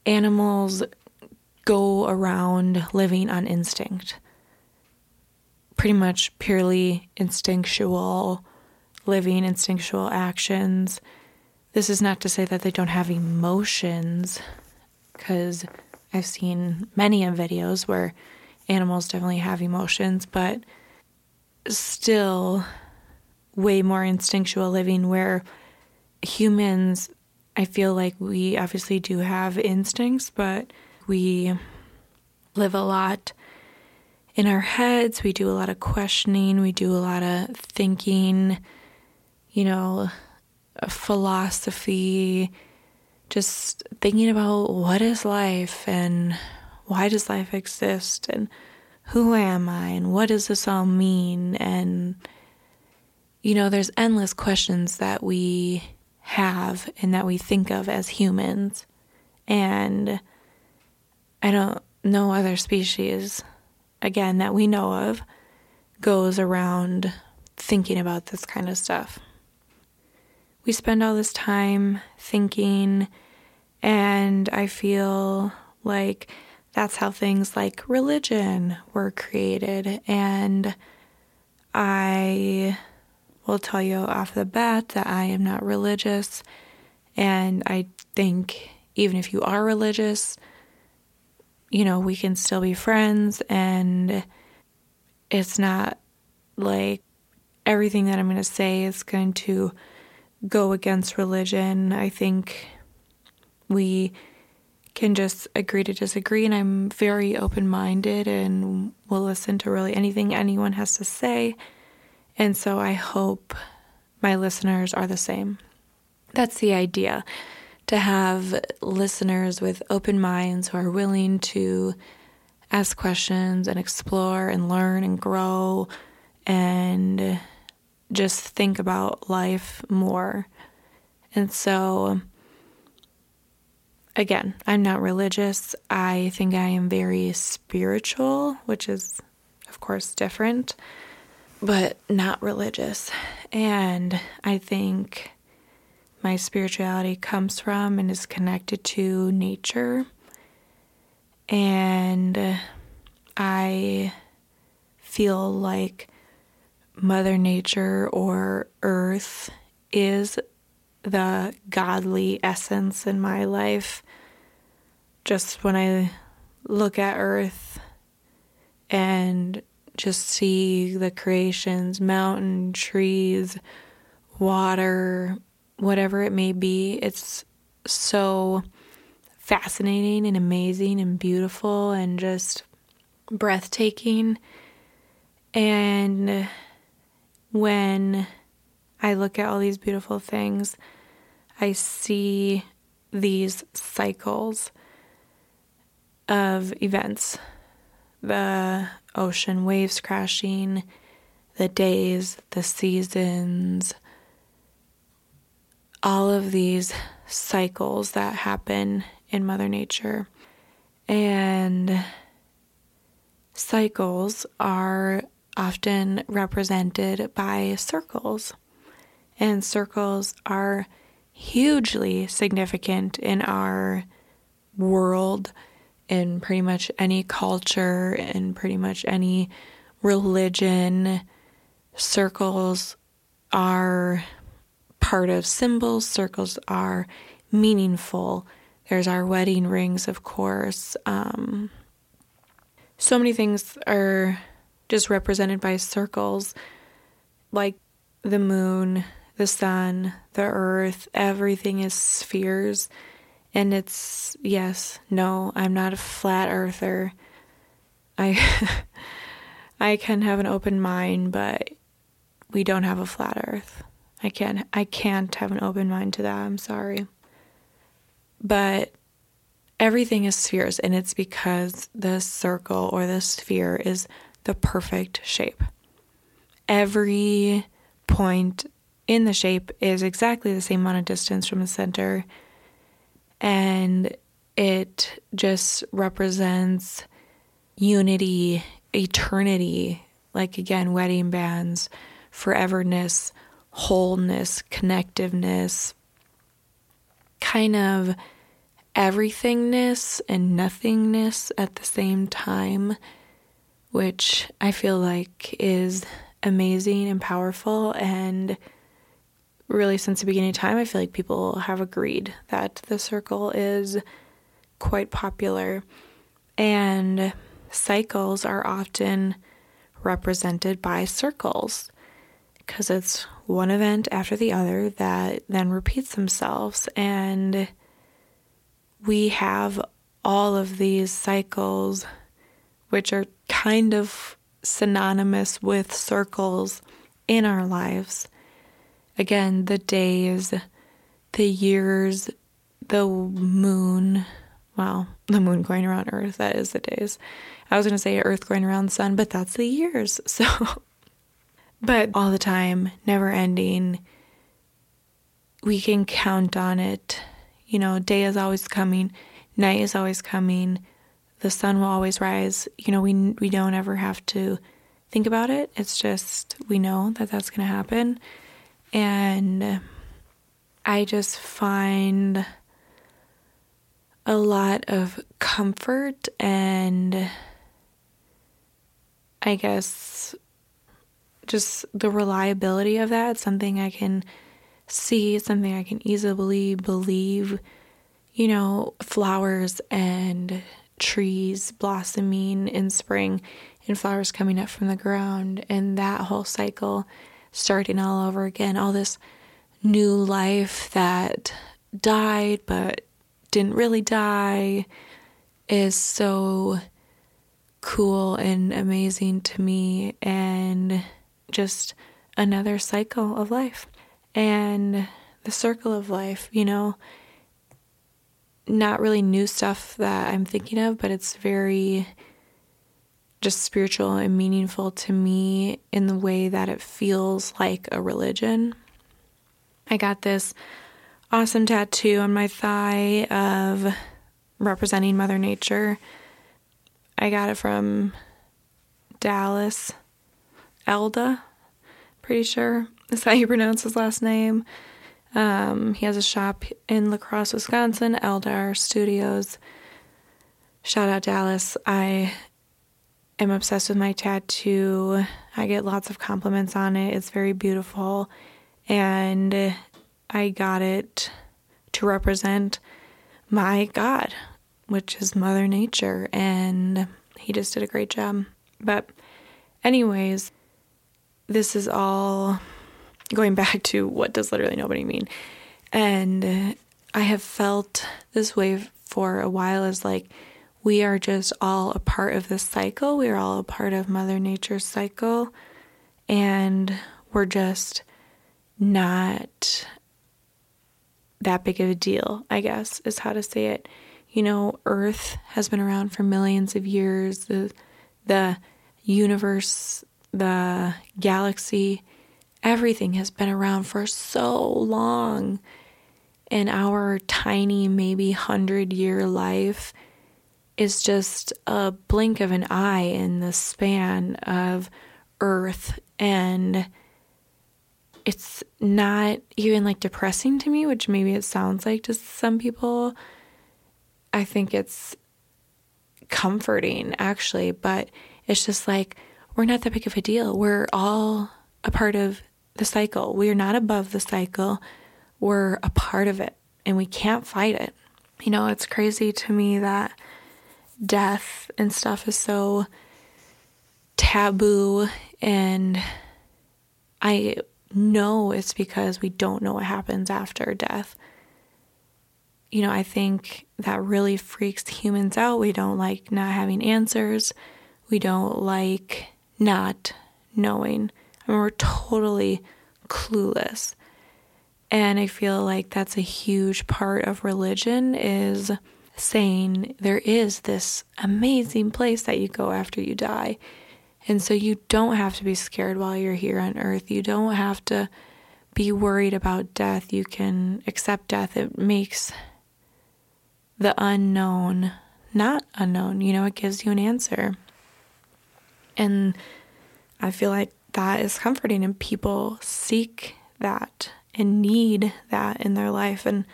Animals 0.06 0.82
go 1.64 2.08
around 2.08 2.86
living 2.92 3.28
on 3.28 3.46
instinct, 3.46 4.18
pretty 5.76 5.92
much 5.92 6.36
purely 6.38 7.08
instinctual 7.16 8.44
living, 9.04 9.44
instinctual 9.44 10.08
actions. 10.10 11.00
This 11.72 11.90
is 11.90 12.00
not 12.00 12.20
to 12.20 12.28
say 12.28 12.44
that 12.46 12.62
they 12.62 12.70
don't 12.70 12.88
have 12.88 13.10
emotions, 13.10 14.40
because 15.12 15.66
I've 16.12 16.26
seen 16.26 16.88
many 16.96 17.24
of 17.24 17.34
videos 17.34 17.86
where 17.86 18.14
animals 18.68 19.08
definitely 19.08 19.38
have 19.38 19.60
emotions, 19.60 20.24
but 20.24 20.60
still 21.68 22.64
way 23.58 23.82
more 23.82 24.04
instinctual 24.04 24.70
living 24.70 25.08
where 25.08 25.42
humans 26.22 27.10
I 27.56 27.64
feel 27.64 27.92
like 27.92 28.14
we 28.20 28.56
obviously 28.56 29.00
do 29.00 29.18
have 29.18 29.58
instincts, 29.58 30.30
but 30.30 30.72
we 31.08 31.52
live 32.54 32.72
a 32.72 32.82
lot 32.82 33.32
in 34.36 34.46
our 34.46 34.60
heads. 34.60 35.24
We 35.24 35.32
do 35.32 35.50
a 35.50 35.58
lot 35.58 35.68
of 35.68 35.80
questioning. 35.80 36.60
We 36.60 36.70
do 36.70 36.92
a 36.92 37.02
lot 37.02 37.24
of 37.24 37.56
thinking, 37.56 38.58
you 39.50 39.64
know, 39.64 40.08
philosophy, 40.88 42.52
just 43.28 43.82
thinking 44.00 44.30
about 44.30 44.72
what 44.72 45.02
is 45.02 45.24
life 45.24 45.82
and 45.88 46.38
why 46.86 47.08
does 47.08 47.28
life 47.28 47.52
exist 47.52 48.28
and 48.28 48.48
who 49.02 49.34
am 49.34 49.68
I 49.68 49.88
and 49.88 50.12
what 50.12 50.28
does 50.28 50.46
this 50.46 50.68
all 50.68 50.86
mean? 50.86 51.56
And, 51.56 52.14
you 53.42 53.54
know, 53.54 53.68
there's 53.68 53.90
endless 53.96 54.34
questions 54.34 54.98
that 54.98 55.22
we 55.22 55.82
have 56.20 56.90
and 57.00 57.14
that 57.14 57.26
we 57.26 57.38
think 57.38 57.70
of 57.70 57.88
as 57.88 58.08
humans. 58.08 58.86
And 59.46 60.20
I 61.42 61.50
don't 61.50 61.82
know 62.04 62.32
other 62.32 62.56
species, 62.56 63.42
again, 64.02 64.38
that 64.38 64.54
we 64.54 64.66
know 64.66 64.92
of, 64.92 65.22
goes 66.00 66.38
around 66.38 67.12
thinking 67.56 67.98
about 67.98 68.26
this 68.26 68.44
kind 68.44 68.68
of 68.68 68.76
stuff. 68.78 69.18
We 70.64 70.72
spend 70.72 71.02
all 71.02 71.14
this 71.14 71.32
time 71.32 72.00
thinking, 72.18 73.08
and 73.82 74.48
I 74.50 74.66
feel 74.66 75.52
like 75.82 76.30
that's 76.72 76.96
how 76.96 77.10
things 77.10 77.56
like 77.56 77.88
religion 77.88 78.76
were 78.92 79.10
created. 79.10 80.00
And 80.06 80.74
I 81.72 82.76
will 83.48 83.58
tell 83.58 83.82
you 83.82 83.96
off 83.96 84.34
the 84.34 84.44
bat 84.44 84.90
that 84.90 85.06
I 85.06 85.24
am 85.24 85.42
not 85.42 85.64
religious. 85.64 86.42
And 87.16 87.62
I 87.66 87.86
think 88.14 88.70
even 88.94 89.16
if 89.16 89.32
you 89.32 89.40
are 89.40 89.64
religious, 89.64 90.36
you 91.70 91.84
know, 91.84 91.98
we 91.98 92.14
can 92.14 92.36
still 92.36 92.60
be 92.60 92.74
friends. 92.74 93.40
And 93.48 94.22
it's 95.30 95.58
not 95.58 95.98
like 96.56 97.02
everything 97.64 98.04
that 98.04 98.18
I'm 98.18 98.26
going 98.26 98.36
to 98.36 98.44
say 98.44 98.84
is 98.84 99.02
going 99.02 99.32
to 99.32 99.72
go 100.46 100.72
against 100.72 101.16
religion. 101.16 101.92
I 101.92 102.10
think 102.10 102.68
we 103.68 104.12
can 104.94 105.14
just 105.14 105.48
agree 105.56 105.84
to 105.84 105.94
disagree. 105.94 106.44
And 106.44 106.54
I'm 106.54 106.90
very 106.90 107.36
open 107.36 107.66
minded 107.66 108.28
and 108.28 108.92
will 109.08 109.22
listen 109.22 109.56
to 109.58 109.70
really 109.70 109.96
anything 109.96 110.34
anyone 110.34 110.74
has 110.74 110.98
to 110.98 111.04
say. 111.04 111.56
And 112.38 112.56
so 112.56 112.78
I 112.78 112.92
hope 112.92 113.54
my 114.22 114.36
listeners 114.36 114.94
are 114.94 115.06
the 115.06 115.16
same. 115.16 115.58
That's 116.34 116.58
the 116.60 116.72
idea 116.72 117.24
to 117.88 117.98
have 117.98 118.60
listeners 118.80 119.60
with 119.60 119.82
open 119.90 120.20
minds 120.20 120.68
who 120.68 120.78
are 120.78 120.90
willing 120.90 121.40
to 121.40 121.94
ask 122.70 122.96
questions 122.96 123.66
and 123.66 123.78
explore 123.78 124.48
and 124.48 124.68
learn 124.68 125.02
and 125.02 125.20
grow 125.20 125.88
and 126.46 127.40
just 128.12 128.40
think 128.40 128.78
about 128.78 129.28
life 129.28 129.82
more. 129.88 130.46
And 131.34 131.50
so 131.50 132.20
again, 134.16 134.54
I'm 134.66 134.82
not 134.82 135.00
religious. 135.00 135.74
I 135.88 136.30
think 136.34 136.54
I 136.54 136.68
am 136.68 136.88
very 136.88 137.32
spiritual, 137.32 138.54
which 138.66 138.88
is, 138.88 139.20
of 139.68 139.80
course, 139.80 140.14
different, 140.14 140.74
but 141.60 141.98
not 142.08 142.42
religious. 142.42 143.10
And 143.52 144.20
I 144.44 144.58
think 144.58 145.30
my 146.22 146.36
spirituality 146.36 147.16
comes 147.16 147.60
from 147.60 147.98
and 147.98 148.10
is 148.10 148.26
connected 148.26 148.84
to 148.84 149.32
nature. 149.32 150.06
And 151.48 152.58
I 153.36 154.12
feel 154.98 155.50
like 155.50 156.08
Mother 156.96 157.38
Nature 157.38 158.08
or 158.08 158.68
Earth 158.82 159.50
is 159.92 160.38
the 161.02 161.54
godly 161.70 162.40
essence 162.42 163.06
in 163.06 163.20
my 163.20 163.44
life. 163.44 164.02
Just 165.24 165.62
when 165.64 165.76
I 165.76 166.10
look 166.66 166.98
at 166.98 167.16
Earth 167.16 167.78
and 168.90 169.62
just 169.98 170.28
see 170.28 170.96
the 170.96 171.10
creations, 171.10 172.00
mountain, 172.00 172.72
trees, 172.72 173.58
water, 174.38 175.36
whatever 175.76 176.22
it 176.22 176.32
may 176.32 176.52
be, 176.52 176.94
it's 177.02 177.44
so 177.86 178.62
fascinating 179.38 180.26
and 180.26 180.36
amazing 180.36 181.00
and 181.00 181.18
beautiful 181.18 181.90
and 181.90 182.18
just 182.18 182.62
breathtaking. 183.30 184.38
And 185.52 186.48
when 187.50 188.26
I 189.02 189.14
look 189.14 189.38
at 189.38 189.46
all 189.46 189.58
these 189.58 189.78
beautiful 189.78 190.20
things, 190.20 190.76
I 191.60 191.72
see 191.72 192.64
these 193.10 193.64
cycles 193.74 194.70
of 196.28 196.72
events 196.82 197.38
the 198.22 198.88
ocean 199.14 199.64
waves 199.64 200.00
crashing, 200.00 200.82
the 201.56 201.68
days, 201.68 202.38
the 202.50 202.62
seasons, 202.62 203.94
all 206.02 206.30
of 206.30 206.52
these 206.52 206.92
cycles 207.26 208.12
that 208.12 208.34
happen 208.34 209.04
in 209.30 209.44
Mother 209.44 209.68
Nature. 209.68 210.28
And 211.08 212.04
cycles 213.54 214.46
are 214.60 215.22
often 215.56 216.22
represented 216.28 217.34
by 217.34 217.74
circles. 217.76 218.52
And 219.40 219.64
circles 219.64 220.34
are 220.46 220.86
hugely 221.32 222.26
significant 222.26 223.18
in 223.18 223.42
our 223.42 224.04
world, 224.76 225.52
in 226.08 226.40
pretty 226.40 226.62
much 226.62 226.90
any 226.98 227.22
culture, 227.22 228.14
in 228.14 228.54
pretty 228.54 228.76
much 228.76 229.04
any 229.08 229.50
religion. 230.02 231.20
Circles 231.94 232.96
are 233.52 234.24
part 235.00 235.30
of 235.30 235.46
symbols, 235.46 236.06
circles 236.06 236.58
are 236.68 237.06
meaningful. 237.50 238.46
There's 238.88 239.08
our 239.08 239.24
wedding 239.24 239.66
rings, 239.66 240.08
of 240.08 240.22
course. 240.22 240.96
Um, 241.04 241.70
so 242.96 243.18
many 243.18 243.32
things 243.32 243.76
are 243.86 244.38
just 244.88 245.10
represented 245.10 245.60
by 245.60 245.76
circles, 245.76 246.54
like 247.52 247.76
the 248.22 248.38
moon, 248.38 249.04
the 249.36 249.46
sun, 249.46 250.12
the 250.32 250.42
earth, 250.42 251.08
everything 251.14 251.80
is 251.80 251.94
spheres. 251.94 252.88
And 253.54 253.72
it's, 253.72 254.36
yes, 254.42 254.98
no, 255.10 255.52
I'm 255.54 255.74
not 255.74 255.92
a 255.92 255.96
flat 255.96 256.48
earther. 256.50 257.12
I. 258.16 258.38
I 259.80 259.96
can 259.96 260.22
have 260.22 260.40
an 260.40 260.46
open 260.46 260.80
mind, 260.80 261.32
but 261.32 261.70
we 262.52 262.64
don't 262.64 262.82
have 262.82 262.98
a 262.98 263.06
flat 263.06 263.40
earth. 263.46 263.84
I 264.22 264.30
can't 264.30 264.66
I 264.72 264.84
can't 264.84 265.32
have 265.36 265.52
an 265.52 265.62
open 265.62 265.88
mind 265.88 266.14
to 266.14 266.22
that. 266.22 266.34
I'm 266.34 266.58
sorry. 266.58 267.06
But 268.42 268.92
everything 269.78 270.24
is 270.24 270.34
spheres 270.34 270.78
and 270.80 270.94
it's 270.94 271.14
because 271.14 271.88
the 271.94 272.20
circle 272.20 272.90
or 272.92 273.06
the 273.06 273.20
sphere 273.20 273.76
is 273.76 274.08
the 274.44 274.54
perfect 274.54 275.20
shape. 275.24 275.62
Every 276.68 277.66
point 278.06 278.66
in 279.06 279.24
the 279.24 279.32
shape 279.32 279.70
is 279.80 280.02
exactly 280.02 280.52
the 280.52 280.60
same 280.60 280.80
amount 280.80 280.98
of 280.98 281.04
distance 281.04 281.46
from 281.46 281.60
the 281.60 281.66
center 281.66 282.24
and 283.40 284.16
it 284.56 285.20
just 285.34 285.84
represents 285.92 287.04
unity, 287.76 288.64
eternity, 288.94 290.04
like 290.34 290.58
again 290.58 290.92
wedding 290.92 291.30
bands, 291.30 291.88
foreverness, 292.32 293.32
wholeness, 293.70 294.62
connectiveness, 294.70 295.94
kind 297.40 297.76
of 297.76 298.14
everythingness 298.96 300.20
and 300.28 300.56
nothingness 300.56 301.52
at 301.56 301.76
the 301.76 301.84
same 301.84 302.26
time, 302.26 302.96
which 303.92 304.50
I 304.60 304.72
feel 304.72 304.98
like 304.98 305.54
is 305.60 306.04
amazing 306.42 307.08
and 307.08 307.20
powerful. 307.20 307.92
And 307.92 308.56
really, 309.68 309.98
since 309.98 310.20
the 310.20 310.26
beginning 310.26 310.50
of 310.50 310.56
time, 310.56 310.76
I 310.76 310.84
feel 310.84 311.02
like 311.02 311.12
people 311.12 311.60
have 311.60 311.80
agreed 311.80 312.34
that 312.48 312.76
the 312.88 312.98
circle 312.98 313.50
is 313.50 313.98
quite 314.78 315.10
popular. 315.10 315.84
And 316.56 317.32
cycles 317.70 318.44
are 318.44 318.66
often 318.66 319.36
represented 320.02 320.80
by 320.80 321.04
circles 321.04 321.90
because 322.58 322.90
it's 322.90 323.24
one 323.46 323.70
event 323.70 324.08
after 324.10 324.36
the 324.36 324.52
other 324.52 324.90
that 324.90 325.42
then 325.48 325.70
repeats 325.70 326.14
themselves. 326.14 326.88
And 326.96 327.68
we 329.04 329.28
have 329.28 329.80
all 330.24 330.56
of 330.56 330.78
these 330.78 331.10
cycles, 331.12 332.04
which 332.90 333.12
are 333.12 333.24
kind 333.48 333.94
of 333.94 334.36
synonymous 334.62 335.62
with 335.62 335.94
circles 335.94 336.82
in 337.26 337.44
our 337.44 337.66
lives. 337.66 338.28
Again, 339.18 339.64
the 339.64 339.78
days, 339.78 340.54
the 341.32 341.44
years, 341.44 342.30
the 342.88 343.06
moon. 343.06 344.24
Well, 344.76 345.08
the 345.26 345.40
moon 345.40 345.62
going 345.62 345.84
around 345.84 346.10
Earth, 346.12 346.36
that 346.36 346.54
is 346.54 346.70
the 346.70 346.78
days. 346.78 347.18
I 347.70 347.76
was 347.76 347.84
going 347.84 347.94
to 347.94 347.98
say 347.98 348.20
Earth 348.20 348.48
going 348.48 348.64
around 348.64 348.86
the 348.86 348.92
sun, 348.92 349.16
but 349.16 349.30
that's 349.30 349.54
the 349.54 349.66
years. 349.66 350.20
So 350.26 350.46
but 351.80 352.10
all 352.14 352.30
the 352.30 352.38
time, 352.38 352.90
never 353.06 353.30
ending. 353.30 354.00
We 355.62 355.80
can 355.80 356.04
count 356.04 356.56
on 356.56 356.80
it. 356.80 357.20
You 357.66 357.78
know, 357.78 357.98
day 357.98 358.24
is 358.24 358.36
always 358.36 358.66
coming, 358.66 359.12
night 359.56 359.80
is 359.80 359.94
always 359.94 360.22
coming, 360.22 360.80
the 361.40 361.50
sun 361.50 361.78
will 361.78 361.86
always 361.86 362.20
rise. 362.20 362.66
You 362.78 362.92
know, 362.92 363.00
we 363.00 363.14
we 363.40 363.50
don't 363.50 363.74
ever 363.74 363.96
have 363.96 364.24
to 364.26 364.58
think 365.10 365.26
about 365.26 365.50
it. 365.50 365.70
It's 365.76 365.98
just 365.98 366.56
we 366.68 366.78
know 366.78 367.12
that 367.18 367.30
that's 367.30 367.50
going 367.50 367.66
to 367.66 367.72
happen. 367.72 368.18
And 368.92 369.80
I 370.84 371.04
just 371.04 371.38
find 371.38 372.44
a 374.24 374.36
lot 374.36 374.84
of 374.88 375.20
comfort 375.38 376.28
and 376.38 377.30
I 379.42 379.54
guess 379.56 380.34
just 381.46 381.86
the 381.94 382.10
reliability 382.10 382.98
of 382.98 383.08
that. 383.08 383.32
It's 383.32 383.40
something 383.40 383.80
I 383.80 383.90
can 383.90 384.22
see, 384.86 385.38
something 385.38 385.74
I 385.74 385.82
can 385.82 386.06
easily 386.06 386.74
believe. 386.74 387.58
You 388.34 388.48
know, 388.48 388.94
flowers 389.02 389.80
and 389.90 390.62
trees 390.98 391.72
blossoming 391.72 392.68
in 392.68 392.90
spring 392.90 393.40
and 393.86 393.98
flowers 393.98 394.30
coming 394.30 394.60
up 394.60 394.68
from 394.68 394.88
the 394.88 394.96
ground, 394.96 395.64
and 395.68 395.96
that 395.96 396.22
whole 396.22 396.44
cycle 396.44 397.06
starting 397.52 397.98
all 397.98 398.26
over 398.26 398.44
again. 398.44 398.76
All 398.76 398.92
this 398.92 399.18
new 399.82 400.14
life 400.14 400.90
that 400.90 401.52
died 401.98 402.60
but 402.66 403.02
didn't 403.50 403.74
really 403.74 404.00
die 404.00 404.86
is 405.68 405.94
so 405.94 406.78
cool 407.80 408.34
and 408.34 408.72
amazing 408.72 409.40
to 409.42 409.60
me. 409.60 410.14
And 410.22 411.02
just 411.50 411.94
another 412.36 412.78
cycle 412.78 413.36
of 413.36 413.50
life. 413.50 413.86
And 414.34 415.08
the 415.44 415.50
circle 415.50 415.92
of 415.92 416.10
life, 416.10 416.48
you 416.52 416.64
know, 416.64 416.96
not 418.66 419.00
really 419.00 419.22
new 419.22 419.46
stuff 419.46 419.96
that 419.96 420.32
I'm 420.32 420.44
thinking 420.44 420.78
of, 420.78 420.98
but 420.98 421.10
it's 421.10 421.36
very 421.36 422.06
just 423.40 423.62
spiritual 423.62 424.16
and 424.16 424.36
meaningful 424.36 424.90
to 424.90 425.12
me 425.12 425.80
in 425.92 426.06
the 426.06 426.18
way 426.18 426.48
that 426.48 426.68
it 426.68 426.82
feels 426.82 427.54
like 427.60 427.88
a 427.92 428.00
religion. 428.02 428.74
I 429.88 429.96
got 429.96 430.22
this 430.22 430.54
awesome 431.30 431.66
tattoo 431.66 432.18
on 432.18 432.32
my 432.32 432.48
thigh 432.48 433.24
of 433.30 433.94
representing 434.58 435.16
Mother 435.16 435.38
Nature. 435.38 435.98
I 437.18 437.30
got 437.30 437.48
it 437.48 437.56
from 437.56 438.12
Dallas 439.20 439.92
Elda, 440.86 441.42
pretty 442.22 442.42
sure 442.42 442.88
is 443.10 443.24
how 443.24 443.32
you 443.32 443.46
pronounce 443.46 443.82
his 443.82 443.96
last 443.96 444.22
name. 444.22 444.64
Um, 445.34 445.94
he 445.94 446.06
has 446.06 446.16
a 446.16 446.22
shop 446.22 446.64
in 446.88 447.10
La 447.10 447.16
Crosse, 447.16 447.54
Wisconsin, 447.54 448.14
Eldar 448.22 448.76
Studios. 448.76 449.58
Shout 450.82 451.08
out 451.08 451.22
Dallas. 451.22 451.76
I 451.86 452.32
am 453.38 453.50
obsessed 453.50 453.88
with 453.88 453.98
my 453.98 454.12
tattoo. 454.12 455.24
I 455.56 455.66
get 455.66 455.84
lots 455.84 456.10
of 456.10 456.18
compliments 456.18 456.76
on 456.76 456.96
it. 456.96 457.14
It's 457.14 457.30
very 457.30 457.52
beautiful. 457.52 458.30
And 458.88 459.74
I 460.30 460.48
got 460.50 460.82
it 460.82 461.30
to 461.92 462.06
represent 462.06 462.78
my 463.50 463.86
God, 463.92 464.34
which 464.86 465.16
is 465.20 465.36
Mother 465.36 465.68
Nature. 465.68 466.28
And 466.32 467.08
he 467.38 467.52
just 467.52 467.74
did 467.74 467.82
a 467.82 467.86
great 467.86 468.10
job. 468.10 468.44
But, 468.80 469.10
anyways, 469.84 470.52
this 471.46 471.74
is 471.74 471.88
all 471.88 472.60
going 473.34 473.54
back 473.54 473.82
to 473.84 474.06
what 474.06 474.32
does 474.32 474.52
literally 474.52 474.76
nobody 474.76 475.04
mean. 475.04 475.28
And 475.92 476.76
I 477.14 477.20
have 477.20 477.42
felt 477.42 478.06
this 478.32 478.54
way 478.54 478.88
for 479.04 479.40
a 479.40 479.48
while 479.48 479.84
as 479.84 480.04
like 480.04 480.28
we 480.82 481.02
are 481.02 481.18
just 481.18 481.52
all 481.60 481.92
a 481.92 481.98
part 481.98 482.34
of 482.34 482.48
this 482.48 482.62
cycle. 482.62 483.16
We 483.16 483.28
are 483.28 483.36
all 483.36 483.58
a 483.58 483.64
part 483.64 483.92
of 483.92 484.08
Mother 484.08 484.38
Nature's 484.38 484.84
cycle. 484.84 485.52
And 486.28 486.94
we're 487.32 487.46
just 487.46 488.02
not 488.78 489.86
that 491.40 491.64
big 491.64 491.80
of 491.80 491.88
a 491.88 491.94
deal, 491.94 492.44
I 492.50 492.60
guess, 492.60 493.00
is 493.04 493.20
how 493.20 493.32
to 493.32 493.42
say 493.42 493.66
it. 493.66 493.88
You 494.30 494.42
know, 494.42 494.78
Earth 494.86 495.36
has 495.48 495.68
been 495.68 495.80
around 495.80 496.10
for 496.10 496.22
millions 496.22 496.76
of 496.76 496.86
years. 496.86 497.46
The 497.46 497.72
the 498.26 498.58
universe, 499.04 500.04
the 500.32 500.94
galaxy, 501.18 502.02
everything 502.62 503.14
has 503.14 503.30
been 503.30 503.48
around 503.48 503.84
for 503.84 504.06
so 504.06 504.70
long. 504.70 505.60
And 506.50 506.68
our 506.68 507.18
tiny, 507.20 507.88
maybe 507.88 508.30
100 508.30 508.92
year 508.92 509.26
life 509.26 509.92
is 510.78 511.02
just 511.02 511.52
a 511.66 511.90
blink 511.90 512.40
of 512.40 512.52
an 512.52 512.66
eye 512.70 513.00
in 513.00 513.40
the 513.40 513.52
span 513.52 514.36
of 514.36 514.88
Earth. 515.40 515.98
And 516.18 516.88
it's 518.24 518.62
not 518.80 519.40
even 519.56 519.84
like 519.84 520.00
depressing 520.00 520.58
to 520.60 520.70
me, 520.70 520.86
which 520.86 521.08
maybe 521.08 521.34
it 521.34 521.44
sounds 521.44 521.84
like 521.84 522.04
to 522.04 522.14
some 522.14 522.58
people. 522.58 523.14
I 524.32 524.44
think 524.44 524.72
it's 524.72 525.16
comforting 526.28 527.14
actually, 527.18 527.72
but 527.72 528.10
it's 528.46 528.64
just 528.64 528.86
like 528.86 529.16
we're 529.56 529.64
not 529.64 529.80
that 529.82 529.92
big 529.92 530.06
of 530.06 530.16
a 530.16 530.22
deal. 530.22 530.56
We're 530.56 530.86
all 530.92 531.50
a 531.82 531.90
part 531.90 532.14
of 532.14 532.40
the 532.74 532.84
cycle. 532.84 533.34
We 533.34 533.50
are 533.50 533.54
not 533.54 533.74
above 533.74 534.12
the 534.12 534.20
cycle. 534.20 534.80
We're 535.40 535.78
a 535.82 535.90
part 535.90 536.28
of 536.28 536.38
it 536.38 536.56
and 536.86 536.96
we 536.96 537.06
can't 537.06 537.46
fight 537.46 537.74
it. 537.74 537.94
You 538.42 538.52
know, 538.52 538.68
it's 538.68 538.86
crazy 538.86 539.32
to 539.32 539.52
me 539.52 539.80
that 539.80 540.12
death 541.04 541.70
and 541.78 541.92
stuff 541.92 542.26
is 542.26 542.36
so 542.36 542.86
taboo 544.16 545.08
and 545.40 546.02
I 547.22 547.56
know 547.94 548.52
it's 548.52 548.74
because 548.74 549.20
we 549.20 549.28
don't 549.28 549.62
know 549.62 549.74
what 549.74 549.84
happens 549.84 550.30
after 550.30 550.74
death. 550.74 551.16
You 552.70 552.82
know, 552.82 552.90
I 552.90 553.02
think 553.02 553.66
that 553.78 554.02
really 554.02 554.36
freaks 554.36 554.86
humans 554.88 555.36
out. 555.36 555.58
We 555.58 555.72
don't 555.72 555.98
like 555.98 556.30
not 556.30 556.52
having 556.52 556.82
answers. 556.82 557.52
We 558.10 558.18
don't 558.18 558.62
like 558.62 559.28
not 559.58 560.12
knowing. 560.54 561.10
I 561.46 561.52
mean, 561.52 561.60
we're 561.60 561.70
totally 561.70 562.62
clueless. 563.08 563.94
And 564.90 565.18
I 565.18 565.26
feel 565.26 565.64
like 565.64 565.90
that's 565.90 566.16
a 566.16 566.22
huge 566.22 566.86
part 566.86 567.24
of 567.24 567.44
religion 567.44 568.14
is 568.14 568.70
saying 569.18 569.94
there 570.00 570.18
is 570.18 570.60
this 570.60 571.04
amazing 571.22 571.90
place 571.90 572.22
that 572.22 572.38
you 572.38 572.48
go 572.48 572.70
after 572.70 573.00
you 573.00 573.14
die. 573.14 573.58
And 574.26 574.42
so 574.42 574.54
you 574.54 574.80
don't 574.88 575.16
have 575.16 575.36
to 575.36 575.44
be 575.44 575.54
scared 575.54 575.96
while 575.96 576.16
you're 576.16 576.34
here 576.34 576.58
on 576.58 576.78
earth. 576.78 577.10
You 577.10 577.22
don't 577.22 577.54
have 577.54 577.84
to 577.86 578.08
be 578.74 578.92
worried 578.92 579.34
about 579.34 579.74
death. 579.74 580.12
You 580.12 580.24
can 580.24 580.82
accept 580.86 581.28
death. 581.28 581.56
It 581.56 581.78
makes 581.78 582.32
the 583.78 583.94
unknown 583.96 584.92
not 585.34 585.64
unknown. 585.74 586.20
You 586.20 586.32
know, 586.32 586.44
it 586.44 586.54
gives 586.54 586.84
you 586.84 586.92
an 586.92 586.98
answer. 586.98 587.54
And 588.96 589.36
I 590.20 590.30
feel 590.30 590.50
like 590.50 590.72
that 590.92 591.20
is 591.20 591.38
comforting, 591.38 591.84
and 591.84 591.98
people 591.98 592.58
seek 592.60 593.36
that 593.60 594.10
and 594.34 594.62
need 594.62 595.12
that 595.30 595.60
in 595.60 595.74
their 595.74 595.90
life. 595.90 596.26
And 596.26 596.44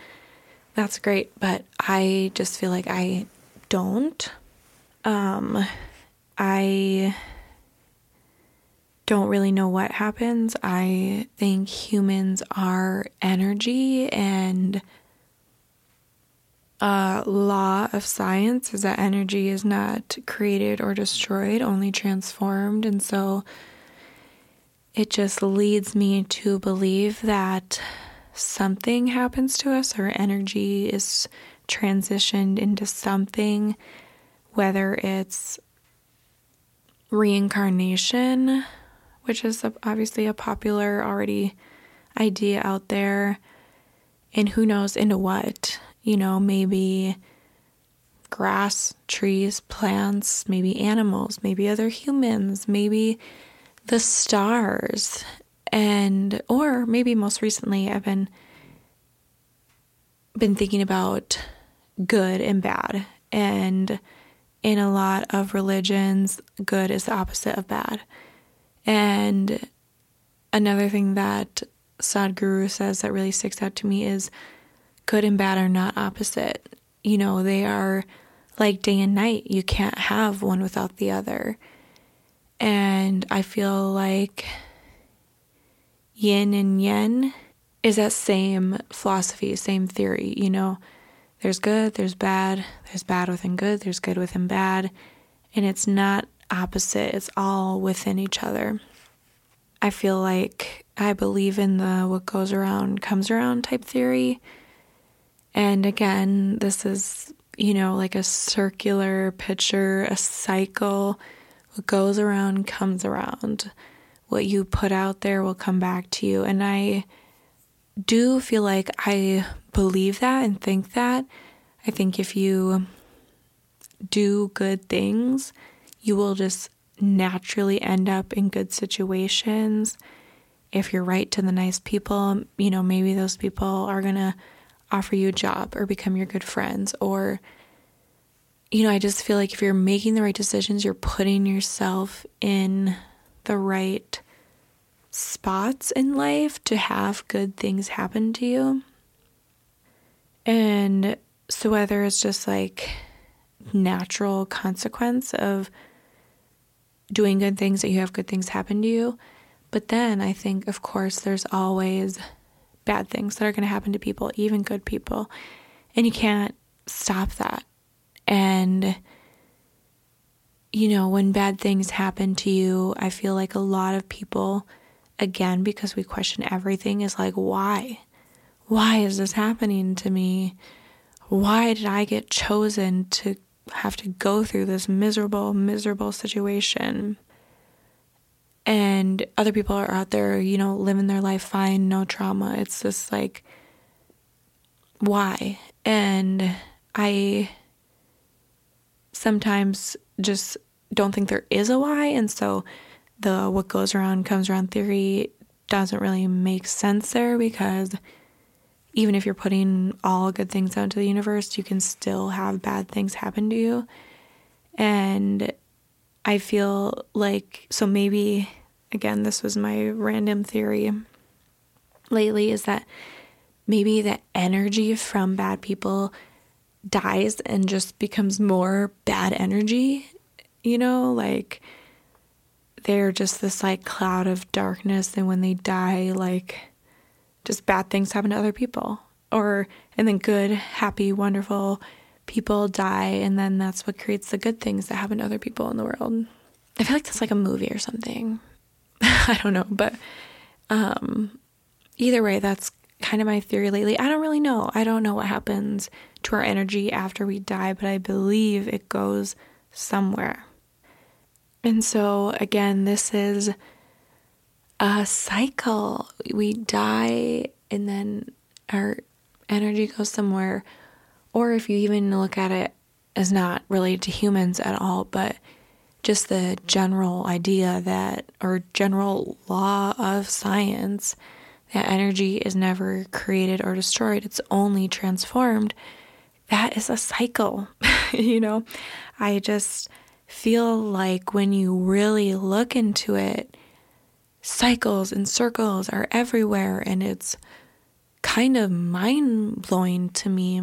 that's 0.74 0.98
great. 0.98 1.32
But 1.38 1.64
I 1.80 2.30
just 2.34 2.58
feel 2.58 2.70
like 2.70 2.86
I 2.88 3.26
don't. 3.68 4.30
Um, 5.04 5.64
I 6.38 7.14
don't 9.06 9.28
really 9.28 9.52
know 9.52 9.68
what 9.68 9.92
happens. 9.92 10.56
I 10.62 11.28
think 11.36 11.68
humans 11.68 12.42
are 12.56 13.06
energy, 13.20 14.08
and 14.10 14.80
a 16.80 17.22
law 17.26 17.88
of 17.92 18.04
science 18.04 18.74
is 18.74 18.82
that 18.82 18.98
energy 18.98 19.48
is 19.48 19.64
not 19.64 20.18
created 20.26 20.80
or 20.80 20.94
destroyed, 20.94 21.62
only 21.62 21.92
transformed. 21.92 22.84
And 22.84 23.02
so 23.02 23.44
it 24.94 25.10
just 25.10 25.42
leads 25.42 25.94
me 25.94 26.24
to 26.24 26.58
believe 26.58 27.22
that 27.22 27.80
something 28.34 29.08
happens 29.08 29.56
to 29.58 29.72
us, 29.72 29.98
our 29.98 30.12
energy 30.14 30.88
is 30.88 31.28
transitioned 31.68 32.58
into 32.58 32.86
something, 32.86 33.76
whether 34.52 34.94
it's 34.94 35.58
reincarnation 37.10 38.64
which 39.24 39.44
is 39.44 39.64
obviously 39.82 40.26
a 40.26 40.34
popular 40.34 41.02
already 41.02 41.54
idea 42.18 42.60
out 42.62 42.88
there. 42.88 43.38
And 44.34 44.48
who 44.50 44.66
knows 44.66 44.96
into 44.96 45.18
what? 45.18 45.80
You 46.02 46.16
know, 46.16 46.38
maybe 46.38 47.16
grass, 48.30 48.94
trees, 49.08 49.60
plants, 49.60 50.48
maybe 50.48 50.80
animals, 50.80 51.40
maybe 51.42 51.68
other 51.68 51.88
humans, 51.88 52.68
maybe 52.68 53.18
the 53.86 54.00
stars. 54.00 55.24
And 55.74 56.40
or 56.48 56.86
maybe 56.86 57.16
most 57.16 57.42
recently 57.42 57.90
I've 57.90 58.04
been 58.04 58.28
been 60.38 60.54
thinking 60.54 60.80
about 60.80 61.36
good 62.06 62.40
and 62.40 62.62
bad. 62.62 63.04
And 63.32 63.98
in 64.62 64.78
a 64.78 64.92
lot 64.92 65.26
of 65.30 65.52
religions, 65.52 66.40
good 66.64 66.92
is 66.92 67.06
the 67.06 67.14
opposite 67.14 67.58
of 67.58 67.66
bad. 67.66 68.00
And 68.86 69.68
another 70.52 70.88
thing 70.88 71.14
that 71.14 71.64
Sadhguru 71.98 72.70
says 72.70 73.00
that 73.00 73.12
really 73.12 73.32
sticks 73.32 73.60
out 73.60 73.74
to 73.76 73.88
me 73.88 74.04
is 74.04 74.30
good 75.06 75.24
and 75.24 75.36
bad 75.36 75.58
are 75.58 75.68
not 75.68 75.96
opposite. 75.96 76.78
You 77.02 77.18
know, 77.18 77.42
they 77.42 77.64
are 77.64 78.04
like 78.60 78.80
day 78.80 79.00
and 79.00 79.14
night. 79.14 79.50
You 79.50 79.64
can't 79.64 79.98
have 79.98 80.40
one 80.40 80.62
without 80.62 80.98
the 80.98 81.10
other. 81.10 81.58
And 82.60 83.26
I 83.28 83.42
feel 83.42 83.90
like 83.90 84.44
yin 86.14 86.54
and 86.54 86.80
yang 86.80 87.32
is 87.82 87.96
that 87.96 88.12
same 88.12 88.78
philosophy, 88.90 89.54
same 89.56 89.86
theory. 89.86 90.34
You 90.36 90.50
know, 90.50 90.78
there's 91.42 91.58
good, 91.58 91.94
there's 91.94 92.14
bad, 92.14 92.64
there's 92.86 93.02
bad 93.02 93.28
within 93.28 93.56
good, 93.56 93.80
there's 93.80 94.00
good 94.00 94.16
within 94.16 94.46
bad. 94.46 94.90
And 95.54 95.64
it's 95.64 95.86
not 95.86 96.26
opposite, 96.50 97.14
it's 97.14 97.30
all 97.36 97.80
within 97.80 98.18
each 98.18 98.42
other. 98.42 98.80
I 99.82 99.90
feel 99.90 100.18
like 100.18 100.86
I 100.96 101.12
believe 101.12 101.58
in 101.58 101.76
the 101.76 102.06
what 102.08 102.24
goes 102.24 102.52
around 102.52 103.02
comes 103.02 103.30
around 103.30 103.64
type 103.64 103.84
theory. 103.84 104.40
And 105.52 105.84
again, 105.84 106.58
this 106.58 106.86
is, 106.86 107.34
you 107.58 107.74
know, 107.74 107.94
like 107.94 108.14
a 108.14 108.22
circular 108.22 109.32
picture, 109.32 110.04
a 110.04 110.16
cycle. 110.16 111.20
What 111.74 111.86
goes 111.86 112.18
around 112.18 112.66
comes 112.66 113.04
around. 113.04 113.70
What 114.34 114.46
you 114.46 114.64
put 114.64 114.90
out 114.90 115.20
there 115.20 115.44
will 115.44 115.54
come 115.54 115.78
back 115.78 116.10
to 116.10 116.26
you. 116.26 116.42
And 116.42 116.60
I 116.60 117.04
do 118.04 118.40
feel 118.40 118.62
like 118.62 118.90
I 118.98 119.46
believe 119.72 120.18
that 120.18 120.44
and 120.44 120.60
think 120.60 120.94
that. 120.94 121.24
I 121.86 121.92
think 121.92 122.18
if 122.18 122.34
you 122.34 122.88
do 124.10 124.50
good 124.52 124.88
things, 124.88 125.52
you 126.00 126.16
will 126.16 126.34
just 126.34 126.68
naturally 127.00 127.80
end 127.80 128.08
up 128.08 128.32
in 128.32 128.48
good 128.48 128.72
situations. 128.72 129.96
If 130.72 130.92
you're 130.92 131.04
right 131.04 131.30
to 131.30 131.40
the 131.40 131.52
nice 131.52 131.78
people, 131.78 132.42
you 132.58 132.70
know, 132.70 132.82
maybe 132.82 133.14
those 133.14 133.36
people 133.36 133.68
are 133.68 134.02
going 134.02 134.16
to 134.16 134.34
offer 134.90 135.14
you 135.14 135.28
a 135.28 135.32
job 135.32 135.76
or 135.76 135.86
become 135.86 136.16
your 136.16 136.26
good 136.26 136.42
friends. 136.42 136.92
Or, 137.00 137.40
you 138.72 138.82
know, 138.82 138.90
I 138.90 138.98
just 138.98 139.22
feel 139.22 139.36
like 139.36 139.52
if 139.52 139.62
you're 139.62 139.74
making 139.74 140.16
the 140.16 140.22
right 140.22 140.34
decisions, 140.34 140.84
you're 140.84 140.92
putting 140.92 141.46
yourself 141.46 142.26
in 142.40 142.96
the 143.44 143.56
right 143.56 144.20
spots 145.14 145.92
in 145.92 146.16
life 146.16 146.62
to 146.64 146.76
have 146.76 147.26
good 147.28 147.56
things 147.56 147.88
happen 147.88 148.32
to 148.32 148.44
you. 148.44 148.82
And 150.44 151.16
so, 151.48 151.70
whether 151.70 152.02
it's 152.02 152.20
just 152.20 152.48
like 152.48 152.90
natural 153.72 154.44
consequence 154.44 155.32
of 155.34 155.70
doing 157.12 157.38
good 157.38 157.56
things 157.56 157.82
that 157.82 157.90
you 157.90 158.00
have 158.00 158.12
good 158.12 158.26
things 158.26 158.48
happen 158.48 158.82
to 158.82 158.88
you. 158.88 159.18
But 159.70 159.88
then 159.88 160.20
I 160.20 160.32
think, 160.32 160.68
of 160.68 160.82
course, 160.82 161.20
there's 161.20 161.46
always 161.52 162.18
bad 162.84 163.08
things 163.08 163.36
that 163.36 163.46
are 163.46 163.52
going 163.52 163.62
to 163.62 163.68
happen 163.68 163.92
to 163.92 163.98
people, 163.98 164.32
even 164.34 164.62
good 164.62 164.84
people. 164.84 165.30
And 165.94 166.06
you 166.06 166.12
can't 166.12 166.54
stop 166.86 167.30
that. 167.36 167.64
And, 168.26 168.96
you 170.72 170.88
know, 170.88 171.08
when 171.08 171.32
bad 171.32 171.60
things 171.60 171.90
happen 171.90 172.34
to 172.36 172.50
you, 172.50 172.94
I 172.96 173.10
feel 173.10 173.34
like 173.34 173.54
a 173.54 173.60
lot 173.60 173.94
of 173.94 174.08
people, 174.08 174.66
again, 175.18 175.62
because 175.62 175.96
we 175.96 176.04
question 176.04 176.52
everything, 176.52 177.00
is 177.00 177.18
like, 177.18 177.34
why? 177.34 178.00
Why 178.66 178.98
is 178.98 179.18
this 179.18 179.32
happening 179.32 179.94
to 179.96 180.10
me? 180.10 180.56
Why 181.28 181.74
did 181.74 181.86
I 181.86 182.04
get 182.04 182.30
chosen 182.30 183.06
to 183.10 183.36
have 183.72 183.96
to 183.96 184.08
go 184.08 184.44
through 184.44 184.66
this 184.66 184.88
miserable, 184.88 185.54
miserable 185.54 186.12
situation? 186.12 187.18
And 188.66 189.26
other 189.36 189.52
people 189.52 189.76
are 189.76 189.90
out 189.90 190.10
there, 190.10 190.40
you 190.40 190.56
know, 190.56 190.74
living 190.76 191.06
their 191.06 191.20
life 191.20 191.42
fine, 191.42 191.88
no 191.88 192.04
trauma. 192.04 192.54
It's 192.56 192.82
just 192.82 193.12
like, 193.12 193.44
why? 195.00 195.58
And 195.84 196.54
I 196.94 197.50
sometimes 199.12 199.96
just 200.20 200.56
don't 200.92 201.14
think 201.14 201.28
there 201.28 201.46
is 201.50 201.68
a 201.70 201.78
why. 201.78 202.06
And 202.06 202.30
so 202.30 202.64
the 203.24 203.50
what 203.50 203.68
goes 203.68 203.94
around 203.94 204.24
comes 204.24 204.48
around 204.48 204.70
theory 204.70 205.30
doesn't 205.68 206.00
really 206.00 206.28
make 206.28 206.66
sense 206.66 207.12
there 207.12 207.36
because 207.38 207.90
even 208.92 209.14
if 209.14 209.24
you're 209.24 209.34
putting 209.34 209.98
all 210.04 210.30
good 210.30 210.50
things 210.50 210.76
out 210.76 210.84
into 210.84 211.00
the 211.00 211.08
universe, 211.08 211.58
you 211.58 211.64
can 211.64 211.80
still 211.80 212.28
have 212.28 212.62
bad 212.62 212.86
things 212.86 213.14
happen 213.14 213.50
to 213.50 213.56
you. 213.56 213.88
And 214.76 215.52
I 216.24 216.38
feel 216.38 217.04
like, 217.12 217.66
so 217.70 217.86
maybe, 217.86 218.48
again, 218.92 219.24
this 219.24 219.42
was 219.42 219.56
my 219.56 219.88
random 219.88 220.44
theory 220.44 220.92
lately, 222.10 222.52
is 222.52 222.62
that 222.64 222.86
maybe 223.66 224.00
the 224.00 224.20
energy 224.34 224.94
from 224.94 225.34
bad 225.34 225.60
people 225.60 226.12
dies 226.88 227.40
and 227.40 227.68
just 227.68 227.98
becomes 227.98 228.38
more 228.38 228.92
bad 229.04 229.32
energy, 229.32 230.06
you 230.62 230.78
know, 230.78 231.12
like 231.12 231.60
they're 232.84 233.12
just 233.12 233.40
this 233.40 233.62
like 233.62 233.84
cloud 233.84 234.26
of 234.26 234.50
darkness. 234.52 235.16
And 235.16 235.26
when 235.26 235.40
they 235.40 235.54
die, 235.54 236.12
like, 236.14 236.58
just 237.44 237.66
bad 237.66 237.90
things 237.90 238.12
happen 238.12 238.30
to 238.30 238.38
other 238.38 238.52
people. 238.52 239.00
Or, 239.32 239.66
and 239.96 240.06
then 240.06 240.18
good, 240.18 240.50
happy, 240.52 241.12
wonderful 241.12 241.80
people 242.26 242.68
die, 242.68 243.06
and 243.06 243.38
then 243.38 243.58
that's 243.58 243.86
what 243.86 243.98
creates 243.98 244.30
the 244.30 244.38
good 244.38 244.60
things 244.60 244.86
that 244.86 244.96
happen 244.96 245.18
to 245.18 245.24
other 245.24 245.38
people 245.38 245.70
in 245.70 245.76
the 245.76 245.84
world. 245.84 246.26
I 246.78 246.84
feel 246.84 246.96
like 246.96 247.04
that's 247.04 247.20
like 247.20 247.30
a 247.30 247.36
movie 247.36 247.68
or 247.70 247.78
something. 247.78 248.40
I 249.02 249.38
don't 249.42 249.52
know, 249.52 249.66
but 249.68 249.94
um, 250.70 251.38
either 251.96 252.22
way, 252.22 252.38
that's 252.38 252.70
kind 253.02 253.20
of 253.20 253.26
my 253.26 253.40
theory 253.40 253.70
lately. 253.70 253.98
I 253.98 254.08
don't 254.08 254.22
really 254.22 254.40
know. 254.40 254.70
I 254.74 254.84
don't 254.84 255.02
know 255.02 255.14
what 255.14 255.26
happens 255.26 255.90
to 256.24 256.36
our 256.36 256.42
energy 256.42 256.90
after 256.90 257.26
we 257.26 257.38
die, 257.38 257.74
but 257.74 257.84
I 257.84 257.98
believe 257.98 258.68
it 258.68 258.88
goes 258.88 259.36
somewhere. 259.70 260.44
And 261.64 261.82
so, 261.82 262.34
again, 262.40 262.84
this 262.84 263.14
is 263.14 263.50
a 264.78 265.06
cycle. 265.06 266.10
We 266.32 266.52
die 266.52 267.46
and 267.70 267.88
then 267.88 268.30
our 268.70 268.98
energy 269.48 269.86
goes 269.86 270.10
somewhere. 270.10 270.62
Or 271.32 271.52
if 271.52 271.70
you 271.70 271.78
even 271.78 272.18
look 272.20 272.36
at 272.36 272.50
it 272.50 272.74
as 273.16 273.32
not 273.32 273.62
related 273.70 274.02
to 274.02 274.10
humans 274.10 274.60
at 274.60 274.80
all, 274.80 275.04
but 275.04 275.36
just 276.02 276.28
the 276.28 276.58
general 276.66 277.26
idea 277.26 277.80
that, 277.80 278.30
or 278.42 278.62
general 278.74 279.38
law 279.48 279.94
of 279.98 280.28
science, 280.28 281.16
that 281.72 281.88
energy 281.88 282.36
is 282.36 282.54
never 282.54 283.06
created 283.10 283.64
or 283.64 283.74
destroyed, 283.74 284.26
it's 284.26 284.40
only 284.50 284.86
transformed. 284.86 285.72
That 286.50 286.76
is 286.76 286.90
a 286.90 286.96
cycle. 286.98 287.68
you 288.12 288.38
know, 288.38 288.64
I 289.18 289.38
just 289.38 289.88
feel 290.34 290.76
like 290.76 291.32
when 291.32 291.52
you 291.52 291.74
really 291.74 292.34
look 292.34 292.76
into 292.76 293.14
it, 293.14 293.56
cycles 294.42 295.12
and 295.12 295.26
circles 295.26 295.88
are 295.88 296.08
everywhere, 296.10 296.82
and 296.84 297.02
it's 297.02 297.36
kind 298.20 298.56
of 298.56 298.70
mind 298.70 299.62
blowing 299.62 300.10
to 300.10 300.28
me. 300.28 300.60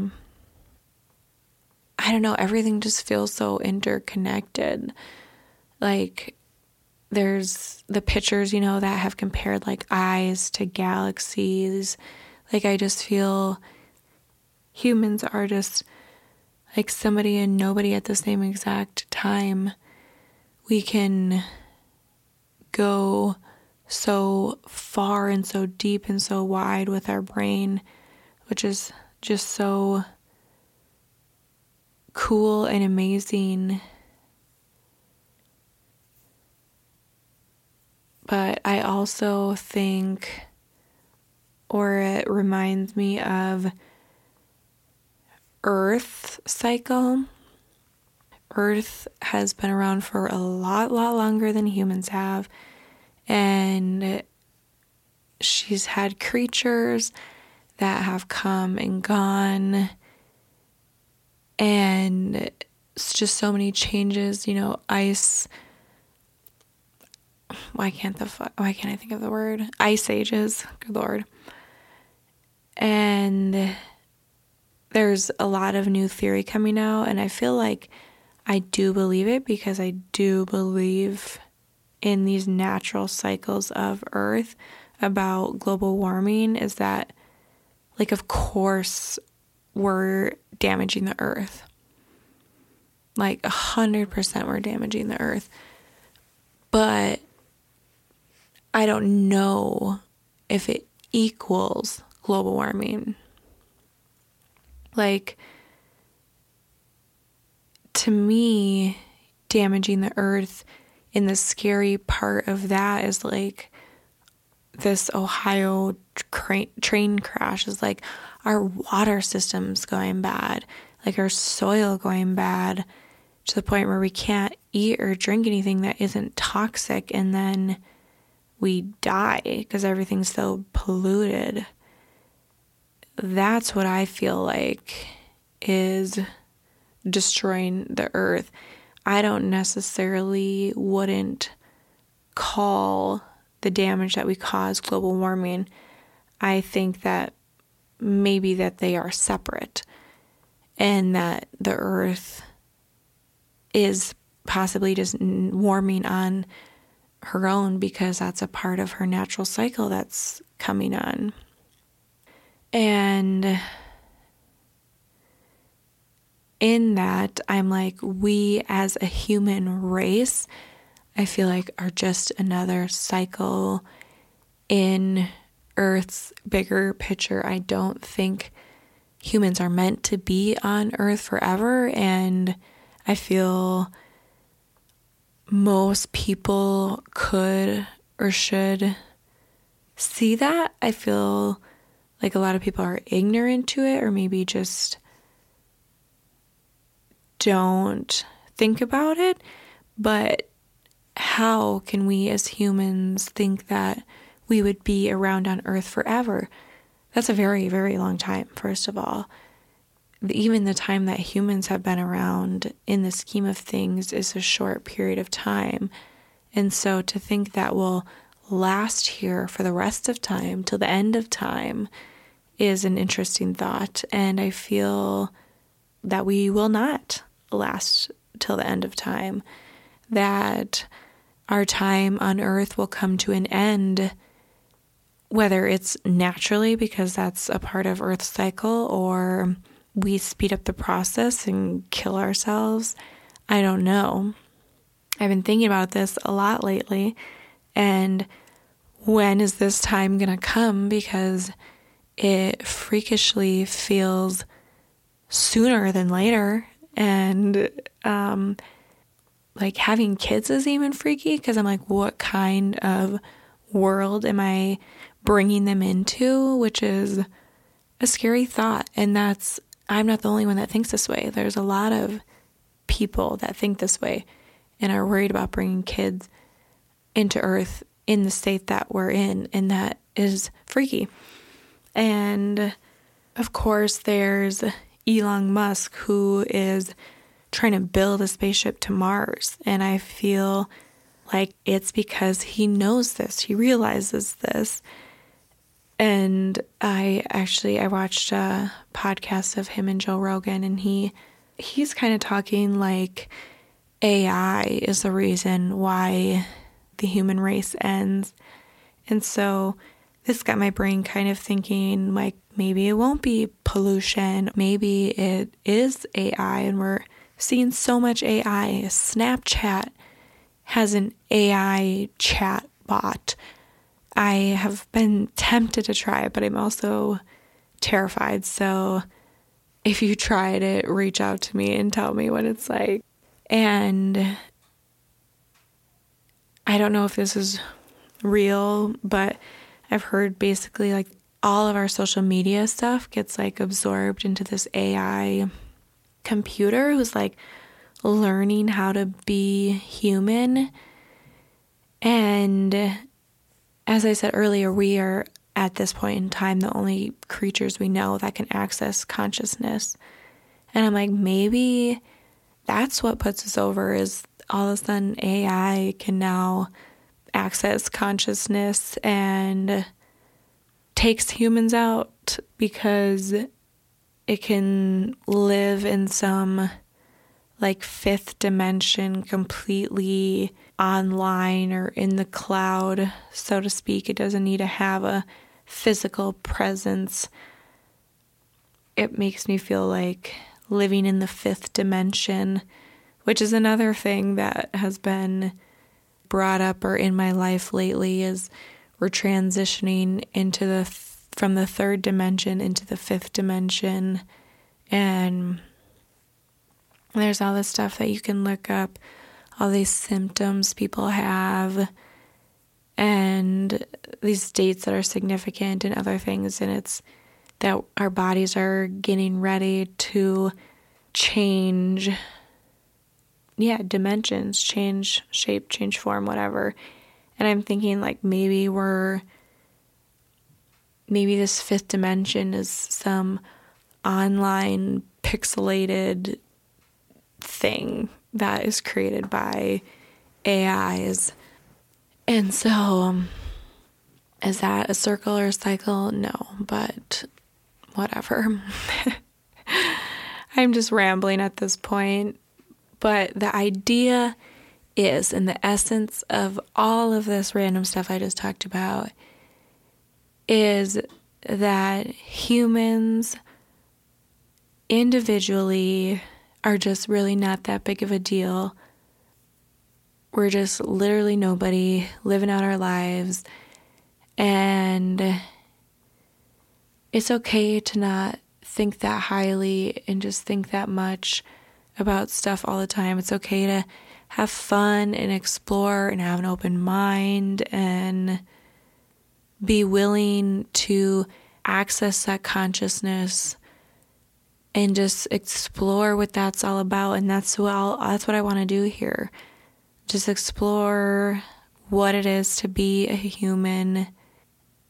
I 1.97 2.11
don't 2.11 2.21
know, 2.21 2.35
everything 2.35 2.81
just 2.81 3.07
feels 3.07 3.33
so 3.33 3.59
interconnected. 3.59 4.93
Like, 5.79 6.35
there's 7.09 7.83
the 7.87 8.01
pictures, 8.01 8.53
you 8.53 8.59
know, 8.59 8.79
that 8.79 8.99
have 8.99 9.17
compared 9.17 9.65
like 9.65 9.87
eyes 9.89 10.51
to 10.51 10.65
galaxies. 10.65 11.97
Like, 12.53 12.65
I 12.65 12.77
just 12.77 13.03
feel 13.05 13.59
humans 14.73 15.23
are 15.23 15.47
just 15.47 15.83
like 16.75 16.89
somebody 16.89 17.37
and 17.37 17.57
nobody 17.57 17.93
at 17.93 18.05
the 18.05 18.15
same 18.15 18.41
exact 18.41 19.09
time. 19.11 19.71
We 20.69 20.81
can 20.81 21.43
go 22.71 23.35
so 23.87 24.59
far 24.67 25.27
and 25.27 25.45
so 25.45 25.65
deep 25.65 26.07
and 26.07 26.21
so 26.21 26.43
wide 26.43 26.87
with 26.87 27.09
our 27.09 27.21
brain, 27.21 27.81
which 28.47 28.63
is 28.63 28.93
just 29.21 29.49
so 29.49 30.05
cool 32.13 32.65
and 32.65 32.83
amazing. 32.83 33.81
But 38.25 38.61
I 38.63 38.79
also 38.79 39.55
think, 39.55 40.45
or 41.69 41.97
it 41.97 42.29
reminds 42.29 42.95
me 42.95 43.19
of 43.19 43.71
Earth 45.63 46.39
cycle. 46.45 47.25
Earth 48.55 49.07
has 49.21 49.53
been 49.53 49.69
around 49.69 50.03
for 50.03 50.27
a 50.27 50.37
lot, 50.37 50.91
lot 50.91 51.15
longer 51.15 51.53
than 51.53 51.67
humans 51.67 52.09
have. 52.09 52.49
And 53.27 54.23
she's 55.39 55.85
had 55.85 56.19
creatures 56.19 57.11
that 57.77 58.03
have 58.03 58.27
come 58.27 58.77
and 58.77 59.01
gone. 59.01 59.89
And 61.57 62.51
it's 62.95 63.13
just 63.13 63.37
so 63.37 63.51
many 63.51 63.71
changes 63.71 64.47
you 64.47 64.53
know 64.53 64.79
ice. 64.89 65.47
Why 67.73 67.89
can't 67.89 68.17
the 68.17 68.25
why 68.57 68.73
can't 68.73 68.93
i 68.93 68.95
think 68.95 69.11
of 69.11 69.21
the 69.21 69.29
word? 69.29 69.61
Ice 69.79 70.09
ages 70.09 70.65
good 70.79 70.95
lord. 70.95 71.25
And 72.77 73.75
there's 74.91 75.31
a 75.39 75.47
lot 75.47 75.75
of 75.75 75.87
new 75.87 76.07
theory 76.07 76.43
coming 76.43 76.77
out 76.77 77.07
and 77.07 77.19
i 77.19 77.27
feel 77.27 77.55
like 77.55 77.89
i 78.45 78.59
do 78.59 78.93
believe 78.93 79.27
it 79.27 79.45
because 79.45 79.79
i 79.79 79.91
do 80.11 80.45
believe 80.45 81.39
in 82.01 82.25
these 82.25 82.47
natural 82.47 83.07
cycles 83.07 83.71
of 83.71 84.03
Earth 84.11 84.55
about 85.01 85.59
global 85.59 85.97
warming 85.97 86.55
is 86.55 86.75
that, 86.75 87.13
like, 87.99 88.11
of 88.11 88.27
course, 88.27 89.19
we're 89.73 90.33
damaging 90.59 91.05
the 91.05 91.15
Earth. 91.19 91.63
Like, 93.15 93.39
a 93.43 93.49
hundred 93.49 94.09
percent, 94.09 94.47
we're 94.47 94.59
damaging 94.59 95.07
the 95.07 95.21
Earth. 95.21 95.49
But 96.71 97.19
I 98.73 98.85
don't 98.85 99.29
know 99.29 99.99
if 100.49 100.69
it 100.69 100.87
equals 101.11 102.01
global 102.23 102.53
warming. 102.53 103.15
Like, 104.95 105.37
to 107.93 108.11
me, 108.11 108.97
damaging 109.49 110.01
the 110.01 110.13
Earth 110.17 110.63
and 111.13 111.29
the 111.29 111.35
scary 111.35 111.97
part 111.97 112.47
of 112.47 112.69
that 112.69 113.05
is 113.05 113.23
like 113.23 113.71
this 114.79 115.09
Ohio 115.13 115.95
tra- 116.31 116.67
train 116.81 117.19
crash 117.19 117.67
is 117.67 117.81
like 117.81 118.01
our 118.45 118.63
water 118.63 119.21
system's 119.21 119.85
going 119.85 120.21
bad, 120.21 120.65
like 121.05 121.19
our 121.19 121.29
soil 121.29 121.97
going 121.97 122.35
bad 122.35 122.85
to 123.45 123.55
the 123.55 123.63
point 123.63 123.87
where 123.87 123.99
we 123.99 124.09
can't 124.09 124.55
eat 124.71 124.99
or 124.99 125.15
drink 125.15 125.45
anything 125.45 125.81
that 125.81 125.99
isn't 125.99 126.35
toxic 126.35 127.13
and 127.13 127.33
then 127.33 127.77
we 128.59 128.81
die 129.01 129.41
because 129.43 129.83
everything's 129.83 130.29
so 130.29 130.63
polluted. 130.73 131.65
That's 133.17 133.75
what 133.75 133.85
I 133.85 134.05
feel 134.05 134.41
like 134.43 135.07
is 135.61 136.19
destroying 137.07 137.85
the 137.89 138.09
earth. 138.13 138.51
I 139.05 139.21
don't 139.21 139.49
necessarily 139.49 140.73
wouldn't 140.75 141.51
call 142.35 143.21
the 143.61 143.71
damage 143.71 144.15
that 144.15 144.27
we 144.27 144.35
cause 144.35 144.79
global 144.79 145.15
warming. 145.15 145.67
I 146.39 146.61
think 146.61 147.01
that 147.01 147.33
maybe 147.99 148.55
that 148.55 148.79
they 148.79 148.95
are 148.95 149.11
separate 149.11 149.83
and 150.77 151.15
that 151.15 151.47
the 151.59 151.75
earth 151.75 152.41
is 153.73 154.15
possibly 154.45 154.95
just 154.95 155.15
warming 155.19 156.05
on 156.05 156.45
her 157.23 157.47
own 157.47 157.77
because 157.77 158.19
that's 158.19 158.41
a 158.41 158.47
part 158.47 158.79
of 158.79 158.93
her 158.93 159.05
natural 159.05 159.45
cycle 159.45 159.89
that's 159.89 160.41
coming 160.57 160.95
on. 160.95 161.33
And 162.73 163.59
in 166.59 166.95
that, 166.95 167.39
I'm 167.49 167.69
like, 167.69 167.97
we 168.01 168.63
as 168.69 168.97
a 169.01 169.05
human 169.05 169.81
race, 169.81 170.47
I 171.17 171.25
feel 171.25 171.47
like 171.47 171.71
are 171.77 171.89
just 171.89 172.31
another 172.37 172.87
cycle 172.87 173.83
in 174.69 175.27
Earth's 175.75 176.31
bigger 176.47 176.93
picture. 176.93 177.45
I 177.45 177.59
don't 177.59 178.01
think 178.01 178.51
humans 179.21 179.59
are 179.59 179.69
meant 179.69 180.03
to 180.03 180.17
be 180.17 180.57
on 180.63 180.91
Earth 180.97 181.21
forever. 181.21 181.89
And 181.89 182.55
I 183.07 183.15
feel 183.15 183.91
most 185.49 186.11
people 186.11 187.03
could 187.13 187.85
or 188.19 188.31
should 188.31 188.95
see 189.95 190.35
that. 190.35 190.73
I 190.81 190.91
feel 190.91 191.61
like 192.21 192.35
a 192.35 192.39
lot 192.39 192.55
of 192.55 192.61
people 192.61 192.85
are 192.85 193.01
ignorant 193.05 193.67
to 193.67 193.83
it 193.83 194.03
or 194.03 194.11
maybe 194.11 194.45
just 194.45 194.97
don't 197.39 198.25
think 198.55 198.81
about 198.81 199.17
it. 199.17 199.41
But 199.97 200.49
how 201.17 201.79
can 201.79 202.05
we 202.05 202.29
as 202.29 202.47
humans 202.47 203.25
think 203.29 203.67
that 203.67 204.03
we 204.47 204.61
would 204.61 204.83
be 204.83 205.11
around 205.11 205.47
on 205.47 205.61
Earth 205.65 205.87
forever? 205.87 206.49
That's 207.13 207.29
a 207.29 207.33
very, 207.33 207.67
very 207.67 207.97
long 207.97 208.17
time, 208.17 208.47
first 208.55 208.87
of 208.87 208.97
all. 208.97 209.29
Even 210.29 210.65
the 210.65 210.73
time 210.73 211.05
that 211.05 211.19
humans 211.19 211.67
have 211.67 211.81
been 211.81 211.99
around 211.99 212.73
in 212.85 213.01
the 213.01 213.11
scheme 213.11 213.45
of 213.45 213.57
things 213.57 214.13
is 214.13 214.35
a 214.35 214.41
short 214.41 214.83
period 214.83 215.17
of 215.17 215.31
time. 215.31 215.89
And 216.53 216.71
so 216.71 217.01
to 217.01 217.19
think 217.19 217.53
that 217.53 217.75
we'll 217.75 218.05
last 218.49 219.07
here 219.07 219.47
for 219.47 219.63
the 219.63 219.73
rest 219.73 220.09
of 220.09 220.21
time 220.21 220.63
till 220.63 220.77
the 220.77 220.89
end 220.89 221.15
of 221.15 221.29
time 221.29 221.87
is 222.61 222.85
an 222.85 222.97
interesting 222.97 223.53
thought. 223.53 224.03
And 224.11 224.39
I 224.39 224.51
feel 224.51 225.33
that 226.03 226.25
we 226.25 226.49
will 226.49 226.69
not 226.69 227.23
last 227.51 228.11
till 228.39 228.57
the 228.57 228.65
end 228.65 228.85
of 228.85 228.95
time, 228.95 229.43
that 230.09 230.85
our 231.49 231.65
time 231.65 232.17
on 232.19 232.39
earth 232.39 232.77
will 232.77 232.87
come 232.87 233.17
to 233.17 233.31
an 233.31 233.45
end, 233.47 234.13
whether 235.29 235.67
it's 235.67 235.97
naturally 236.05 236.75
because 236.75 237.15
that's 237.15 237.49
a 237.49 237.59
part 237.59 237.85
of 237.85 238.01
Earth's 238.01 238.27
cycle 238.27 238.87
or 238.87 239.55
we 239.93 240.17
speed 240.17 240.53
up 240.53 240.63
the 240.63 240.73
process 240.73 241.47
and 241.47 241.89
kill 241.89 242.15
ourselves. 242.15 242.95
I 243.49 243.61
don't 243.61 243.83
know. 243.83 244.33
I've 245.19 245.29
been 245.29 245.43
thinking 245.43 245.65
about 245.65 245.91
this 245.91 246.17
a 246.23 246.31
lot 246.31 246.63
lately, 246.63 247.15
and 247.75 248.25
when 249.05 249.41
is 249.41 249.55
this 249.55 249.81
time 249.81 250.17
going 250.17 250.29
to 250.29 250.37
come? 250.37 250.87
Because 250.89 251.51
it 252.21 252.67
freakishly 252.67 253.65
feels 253.65 254.45
sooner 255.27 255.91
than 255.91 256.07
later. 256.07 256.67
And 256.95 257.69
um, 258.03 258.57
like 259.55 259.77
having 259.77 260.15
kids 260.15 260.51
is 260.51 260.67
even 260.67 260.93
freaky 260.93 261.35
because 261.35 261.57
I'm 261.57 261.65
like, 261.65 261.89
what 261.89 262.19
kind 262.19 262.77
of 262.79 263.19
world 263.71 264.25
am 264.25 264.39
I 264.39 264.77
bringing 265.23 265.65
them 265.65 265.81
into? 265.81 266.57
Which 266.57 266.83
is 266.83 267.25
a 267.99 268.07
scary 268.07 268.45
thought. 268.45 268.89
And 268.95 269.15
that's, 269.15 269.59
I'm 269.89 270.05
not 270.05 270.21
the 270.21 270.29
only 270.29 270.45
one 270.45 270.57
that 270.57 270.69
thinks 270.69 270.91
this 270.91 271.09
way. 271.09 271.31
There's 271.33 271.57
a 271.57 271.63
lot 271.63 271.91
of 271.91 272.19
people 272.85 273.37
that 273.37 273.55
think 273.55 273.79
this 273.79 273.99
way 273.99 274.25
and 274.79 274.91
are 274.91 275.07
worried 275.07 275.31
about 275.31 275.51
bringing 275.51 275.81
kids 275.81 276.29
into 277.15 277.39
Earth 277.39 277.83
in 278.05 278.23
the 278.23 278.31
state 278.31 278.67
that 278.67 278.93
we're 278.93 279.11
in, 279.11 279.47
and 279.53 279.71
that 279.71 279.99
is 280.15 280.51
freaky. 280.65 281.07
And 281.95 282.75
of 283.35 283.53
course, 283.53 283.97
there's 283.99 284.63
Elon 285.07 285.53
Musk 285.53 285.95
who 285.95 286.45
is 286.49 286.93
trying 287.51 287.73
to 287.73 287.79
build 287.79 288.21
a 288.21 288.27
spaceship 288.27 288.79
to 288.81 288.91
Mars. 288.91 289.57
And 289.65 289.83
I 289.83 289.97
feel 289.97 290.69
like 291.33 291.53
it's 291.65 291.91
because 291.91 292.41
he 292.41 292.67
knows 292.67 293.13
this, 293.13 293.41
he 293.41 293.55
realizes 293.55 294.35
this. 294.35 294.81
And 295.99 296.59
I 296.81 297.23
actually 297.29 297.79
I 297.79 297.87
watched 297.87 298.31
a 298.31 298.71
podcast 298.93 299.57
of 299.57 299.69
him 299.69 299.87
and 299.87 300.01
Joe 300.01 300.17
Rogan 300.17 300.63
and 300.63 300.79
he 300.79 301.13
he's 301.57 301.93
kind 301.93 302.13
of 302.13 302.19
talking 302.19 302.79
like 302.79 303.29
AI 304.01 304.63
is 304.63 305.03
the 305.03 305.11
reason 305.11 305.77
why 305.77 306.47
the 306.97 307.07
human 307.07 307.39
race 307.39 307.75
ends. 307.81 308.33
And 309.07 309.23
so 309.23 309.75
this 310.25 310.43
got 310.43 310.57
my 310.57 310.69
brain 310.69 311.03
kind 311.03 311.29
of 311.29 311.39
thinking 311.39 312.13
like 312.13 312.35
maybe 312.55 312.87
it 312.87 312.93
won't 312.93 313.21
be 313.21 313.49
pollution, 313.63 314.51
maybe 314.55 315.09
it 315.09 315.53
is 315.65 316.05
AI 316.15 316.59
and 316.59 316.79
we're 316.79 316.99
seeing 317.37 317.71
so 317.71 317.99
much 317.99 318.21
AI. 318.23 318.83
Snapchat 318.85 319.89
has 320.63 320.93
an 320.93 321.13
AI 321.31 322.09
chat 322.19 322.67
bot. 322.85 323.35
I 324.15 324.33
have 324.33 324.89
been 324.91 325.27
tempted 325.35 325.85
to 325.85 325.93
try 325.93 326.21
it, 326.23 326.33
but 326.33 326.43
I'm 326.43 326.57
also 326.57 327.19
terrified. 327.79 328.45
So 328.45 329.03
if 329.83 330.01
you 330.01 330.15
tried 330.15 330.61
it, 330.61 330.87
reach 330.87 331.19
out 331.19 331.41
to 331.41 331.57
me 331.57 331.75
and 331.75 331.91
tell 331.91 332.13
me 332.13 332.29
what 332.29 332.45
it's 332.45 332.69
like. 332.69 333.03
And 333.47 334.37
I 336.67 336.77
don't 336.77 336.93
know 336.93 337.05
if 337.05 337.15
this 337.15 337.35
is 337.35 337.59
real, 338.21 338.93
but 339.03 339.37
I've 339.91 340.03
heard 340.03 340.39
basically 340.39 340.93
like 340.93 341.07
all 341.43 341.67
of 341.67 341.75
our 341.75 341.87
social 341.87 342.21
media 342.21 342.65
stuff 342.67 343.09
gets 343.09 343.37
like 343.37 343.59
absorbed 343.59 344.23
into 344.23 344.43
this 344.43 344.67
AI 344.73 345.49
computer 346.23 346.93
who's 346.93 347.13
like 347.13 347.35
learning 348.03 348.69
how 348.69 348.93
to 348.93 349.07
be 349.25 349.71
human. 349.71 350.71
And 352.01 352.73
as 353.85 354.05
I 354.05 354.13
said 354.13 354.31
earlier, 354.33 354.71
we 354.71 354.97
are 354.97 355.25
at 355.55 355.75
this 355.75 355.93
point 355.93 356.17
in 356.17 356.29
time 356.29 356.61
the 356.61 356.75
only 356.75 357.13
creatures 357.27 357.79
we 357.79 357.89
know 357.89 358.17
that 358.17 358.35
can 358.35 358.47
access 358.51 359.03
consciousness. 359.03 359.97
And 360.73 360.85
I'm 360.85 360.93
like, 360.93 361.09
maybe 361.09 362.01
that's 362.65 363.03
what 363.03 363.19
puts 363.19 363.45
us 363.45 363.57
over 363.57 363.93
is 363.93 364.23
all 364.49 364.69
of 364.69 364.73
a 364.73 364.77
sudden 364.77 365.15
AI 365.21 365.93
can 365.99 366.17
now 366.17 366.69
access 367.33 367.89
consciousness 367.89 368.97
and 368.97 369.85
takes 370.95 371.29
humans 371.29 371.73
out 371.73 372.39
because 372.57 373.33
it 374.27 374.37
can 374.41 375.15
live 375.27 375.85
in 375.85 376.07
some 376.07 376.69
like 377.59 377.83
fifth 377.83 378.39
dimension 378.39 379.21
completely 379.23 380.51
online 380.79 381.71
or 381.71 381.89
in 381.89 382.15
the 382.15 382.25
cloud, 382.25 383.11
so 383.31 383.61
to 383.61 383.69
speak. 383.69 384.09
It 384.09 384.15
doesn't 384.15 384.43
need 384.43 384.57
to 384.57 384.65
have 384.65 385.03
a 385.03 385.25
physical 385.65 386.33
presence. 386.33 387.29
It 388.95 389.17
makes 389.17 389.47
me 389.47 389.57
feel 389.57 389.87
like 389.87 390.33
living 390.69 391.05
in 391.05 391.19
the 391.19 391.27
fifth 391.27 391.73
dimension 391.73 392.61
which 393.23 393.41
is 393.41 393.53
another 393.53 393.93
thing 393.93 394.35
that 394.35 394.69
has 394.73 394.97
been 394.97 395.53
brought 396.31 396.61
up 396.61 396.85
or 396.85 396.95
in 396.95 397.13
my 397.13 397.33
life 397.33 397.73
lately 397.73 398.23
is 398.23 398.49
we're 398.99 399.09
transitioning 399.09 400.23
into 400.33 400.65
the 400.65 400.85
from 401.33 401.55
the 401.55 401.67
third 401.67 402.01
dimension 402.01 402.61
into 402.61 402.85
the 402.85 402.95
fifth 402.95 403.33
dimension. 403.33 404.21
And 404.89 405.59
there's 407.13 407.41
all 407.41 407.53
this 407.53 407.67
stuff 407.67 407.97
that 407.97 408.09
you 408.09 408.21
can 408.21 408.45
look 408.45 408.69
up 408.69 408.97
all 409.59 409.69
these 409.69 409.89
symptoms 409.89 410.73
people 410.73 411.09
have 411.09 411.89
and 412.97 413.85
these 414.21 414.41
states 414.41 414.85
that 414.85 414.93
are 414.93 415.03
significant 415.03 415.83
and 415.83 415.97
other 415.97 416.17
things. 416.17 416.61
And 416.61 416.71
it's 416.71 417.01
that 417.59 417.83
our 417.97 418.09
bodies 418.09 418.55
are 418.55 418.87
getting 418.87 419.41
ready 419.41 419.85
to 419.85 420.51
change 421.13 422.09
yeah, 423.57 423.81
dimensions 423.85 424.61
change 424.61 425.23
shape, 425.31 425.69
change 425.69 425.99
form, 425.99 426.25
whatever. 426.25 426.75
And 427.37 427.47
I'm 427.47 427.61
thinking 427.61 428.01
like 428.01 428.23
maybe 428.23 428.69
we're 428.69 429.21
maybe 431.09 431.37
this 431.37 431.61
fifth 431.61 431.87
dimension 431.87 432.53
is 432.53 432.69
some 432.69 433.39
online 434.03 435.03
pixelated 435.23 436.39
thing 437.41 438.09
that 438.33 438.65
is 438.65 438.81
created 438.81 439.29
by 439.29 439.81
AIs. 440.47 441.33
And 442.27 442.53
so, 442.53 442.69
um, 442.69 443.29
is 444.41 444.61
that 444.61 444.89
a 444.89 444.93
circle 444.93 445.37
or 445.37 445.47
a 445.47 445.53
cycle? 445.53 446.11
No, 446.11 446.31
but 446.59 447.25
whatever. 447.95 448.61
I'm 450.55 450.73
just 450.73 450.91
rambling 450.91 451.41
at 451.41 451.57
this 451.57 451.75
point. 451.75 452.39
But 453.01 453.33
the 453.35 453.53
idea 453.53 454.37
is, 454.95 455.33
and 455.33 455.49
the 455.49 455.65
essence 455.65 456.23
of 456.29 456.57
all 456.75 457.11
of 457.11 457.25
this 457.25 457.53
random 457.53 457.83
stuff 457.83 458.09
I 458.09 458.19
just 458.19 458.37
talked 458.37 458.63
about, 458.63 459.09
is 460.47 460.99
that 461.47 462.07
humans 462.07 463.35
individually 464.87 466.21
are 466.63 466.77
just 466.77 467.07
really 467.07 467.35
not 467.35 467.63
that 467.63 467.83
big 467.83 468.03
of 468.03 468.11
a 468.11 468.19
deal. 468.19 468.75
We're 470.33 470.51
just 470.51 470.79
literally 470.81 471.35
nobody 471.35 472.07
living 472.23 472.51
out 472.51 472.63
our 472.63 472.77
lives. 472.77 473.43
And 474.37 475.41
it's 477.11 477.31
okay 477.31 477.79
to 477.79 477.99
not 477.99 478.39
think 478.61 478.99
that 478.99 479.23
highly 479.23 480.03
and 480.07 480.21
just 480.21 480.43
think 480.43 480.69
that 480.69 480.87
much 480.87 481.43
about 481.99 482.29
stuff 482.29 482.63
all 482.67 482.79
the 482.79 482.87
time. 482.87 483.19
It's 483.19 483.31
okay 483.31 483.65
to 483.67 483.85
have 484.29 484.49
fun 484.49 485.13
and 485.13 485.31
explore 485.31 486.07
and 486.07 486.21
have 486.21 486.39
an 486.39 486.45
open 486.45 486.79
mind 486.79 487.63
and 487.71 488.41
be 489.63 489.83
willing 489.83 490.65
to 490.73 491.25
access 491.65 492.25
that 492.25 492.41
consciousness 492.43 493.57
and 494.73 494.95
just 494.95 495.27
explore 495.31 496.15
what 496.15 496.33
that's 496.33 496.63
all 496.63 496.79
about 496.79 497.13
and 497.13 497.29
that's 497.29 497.59
what 497.59 497.73
I'll, 497.73 497.97
that's 497.97 498.25
what 498.25 498.35
I 498.35 498.41
want 498.41 498.57
to 498.57 498.65
do 498.65 498.83
here. 498.83 499.29
Just 500.07 500.29
explore 500.29 501.43
what 501.89 502.15
it 502.15 502.25
is 502.25 502.55
to 502.57 502.67
be 502.69 503.07
a 503.07 503.13
human 503.13 504.07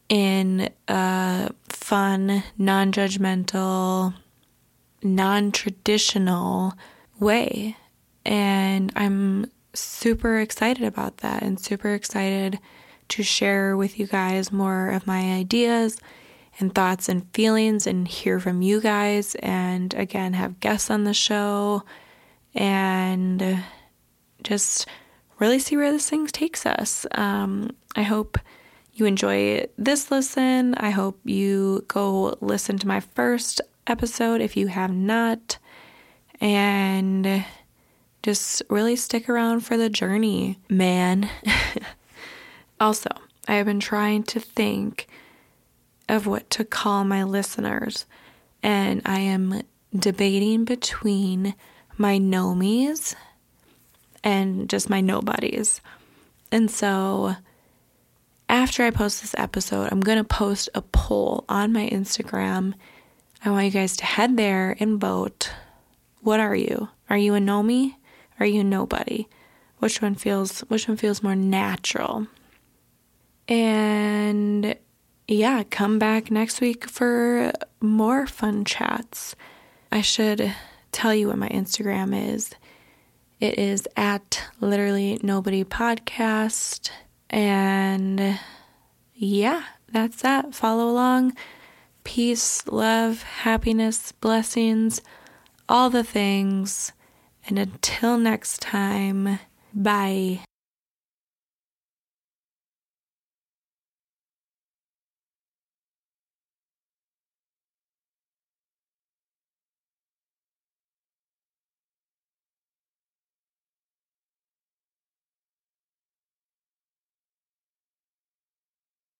in 0.07 0.69
a 0.87 1.49
fun, 1.67 2.43
non-judgmental, 2.57 4.13
non-traditional 5.03 6.73
way. 7.19 7.77
And 8.25 8.91
I'm 8.95 9.51
super 9.73 10.39
excited 10.39 10.83
about 10.83 11.17
that 11.17 11.43
and 11.43 11.59
super 11.59 11.93
excited 11.93 12.59
to 13.09 13.23
share 13.23 13.75
with 13.75 13.99
you 13.99 14.07
guys 14.07 14.51
more 14.51 14.89
of 14.89 15.07
my 15.07 15.33
ideas 15.33 15.97
and 16.59 16.73
thoughts 16.73 17.09
and 17.09 17.27
feelings 17.33 17.87
and 17.87 18.07
hear 18.07 18.39
from 18.39 18.61
you 18.61 18.81
guys. 18.81 19.35
And 19.35 19.93
again, 19.93 20.33
have 20.33 20.59
guests 20.59 20.89
on 20.89 21.03
the 21.03 21.13
show 21.13 21.83
and 22.53 23.63
just 24.43 24.87
really 25.39 25.59
see 25.59 25.77
where 25.77 25.91
this 25.91 26.09
thing 26.09 26.27
takes 26.27 26.65
us. 26.65 27.05
Um, 27.11 27.71
I 27.95 28.03
hope 28.03 28.37
you 28.93 29.05
enjoy 29.05 29.65
this 29.77 30.11
listen. 30.11 30.75
I 30.75 30.89
hope 30.89 31.19
you 31.23 31.85
go 31.87 32.37
listen 32.41 32.77
to 32.79 32.87
my 32.87 32.99
first 32.99 33.61
episode 33.87 34.41
if 34.41 34.55
you 34.55 34.67
have 34.67 34.93
not. 34.93 35.57
And 36.39 37.45
just 38.23 38.61
really 38.69 38.95
stick 38.95 39.29
around 39.29 39.61
for 39.61 39.77
the 39.77 39.89
journey, 39.89 40.59
man. 40.69 41.29
also, 42.79 43.09
I 43.47 43.55
have 43.55 43.65
been 43.65 43.79
trying 43.79 44.23
to 44.23 44.39
think 44.39 45.07
of 46.07 46.27
what 46.27 46.49
to 46.51 46.65
call 46.65 47.03
my 47.03 47.23
listeners, 47.23 48.05
and 48.61 49.01
I 49.05 49.19
am 49.19 49.61
debating 49.97 50.65
between 50.65 51.55
my 51.97 52.19
nomies 52.19 53.15
and 54.23 54.69
just 54.69 54.89
my 54.89 55.01
nobodies. 55.01 55.81
And 56.51 56.69
so, 56.69 57.35
after 58.49 58.83
I 58.83 58.91
post 58.91 59.21
this 59.21 59.33
episode, 59.37 59.87
I'm 59.91 60.01
going 60.01 60.17
to 60.17 60.23
post 60.23 60.69
a 60.75 60.81
poll 60.81 61.45
on 61.49 61.71
my 61.71 61.89
Instagram. 61.89 62.73
I 63.43 63.49
want 63.49 63.65
you 63.65 63.71
guys 63.71 63.97
to 63.97 64.05
head 64.05 64.37
there 64.37 64.75
and 64.79 65.01
vote. 65.01 65.51
What 66.21 66.39
are 66.39 66.55
you? 66.55 66.89
Are 67.09 67.17
you 67.17 67.33
a 67.33 67.39
nomie? 67.39 67.95
Are 68.39 68.45
you 68.45 68.63
nobody? 68.63 69.27
Which 69.79 69.99
one 69.99 70.13
feels 70.13 70.59
which 70.61 70.87
one 70.87 70.97
feels 70.97 71.23
more 71.23 71.35
natural? 71.35 72.27
And 73.47 74.75
yeah, 75.27 75.63
come 75.63 75.97
back 75.97 76.29
next 76.29 76.61
week 76.61 76.87
for 76.87 77.51
more 77.79 78.27
fun 78.27 78.63
chats. 78.63 79.35
I 79.91 80.01
should 80.01 80.53
tell 80.91 81.15
you 81.15 81.27
what 81.27 81.37
my 81.37 81.49
Instagram 81.49 82.33
is. 82.33 82.51
It 83.39 83.57
is 83.57 83.87
at 83.97 84.43
literally 84.59 85.19
nobody 85.23 85.63
podcast. 85.63 86.91
And 87.31 88.39
yeah, 89.15 89.63
that's 89.91 90.21
that. 90.21 90.53
Follow 90.53 90.87
along. 90.89 91.35
Peace, 92.03 92.65
love, 92.67 93.23
happiness, 93.23 94.11
blessings, 94.11 95.01
all 95.69 95.89
the 95.89 96.03
things. 96.03 96.91
And 97.47 97.57
until 97.57 98.17
next 98.17 98.61
time, 98.61 99.39
bye. 99.73 100.41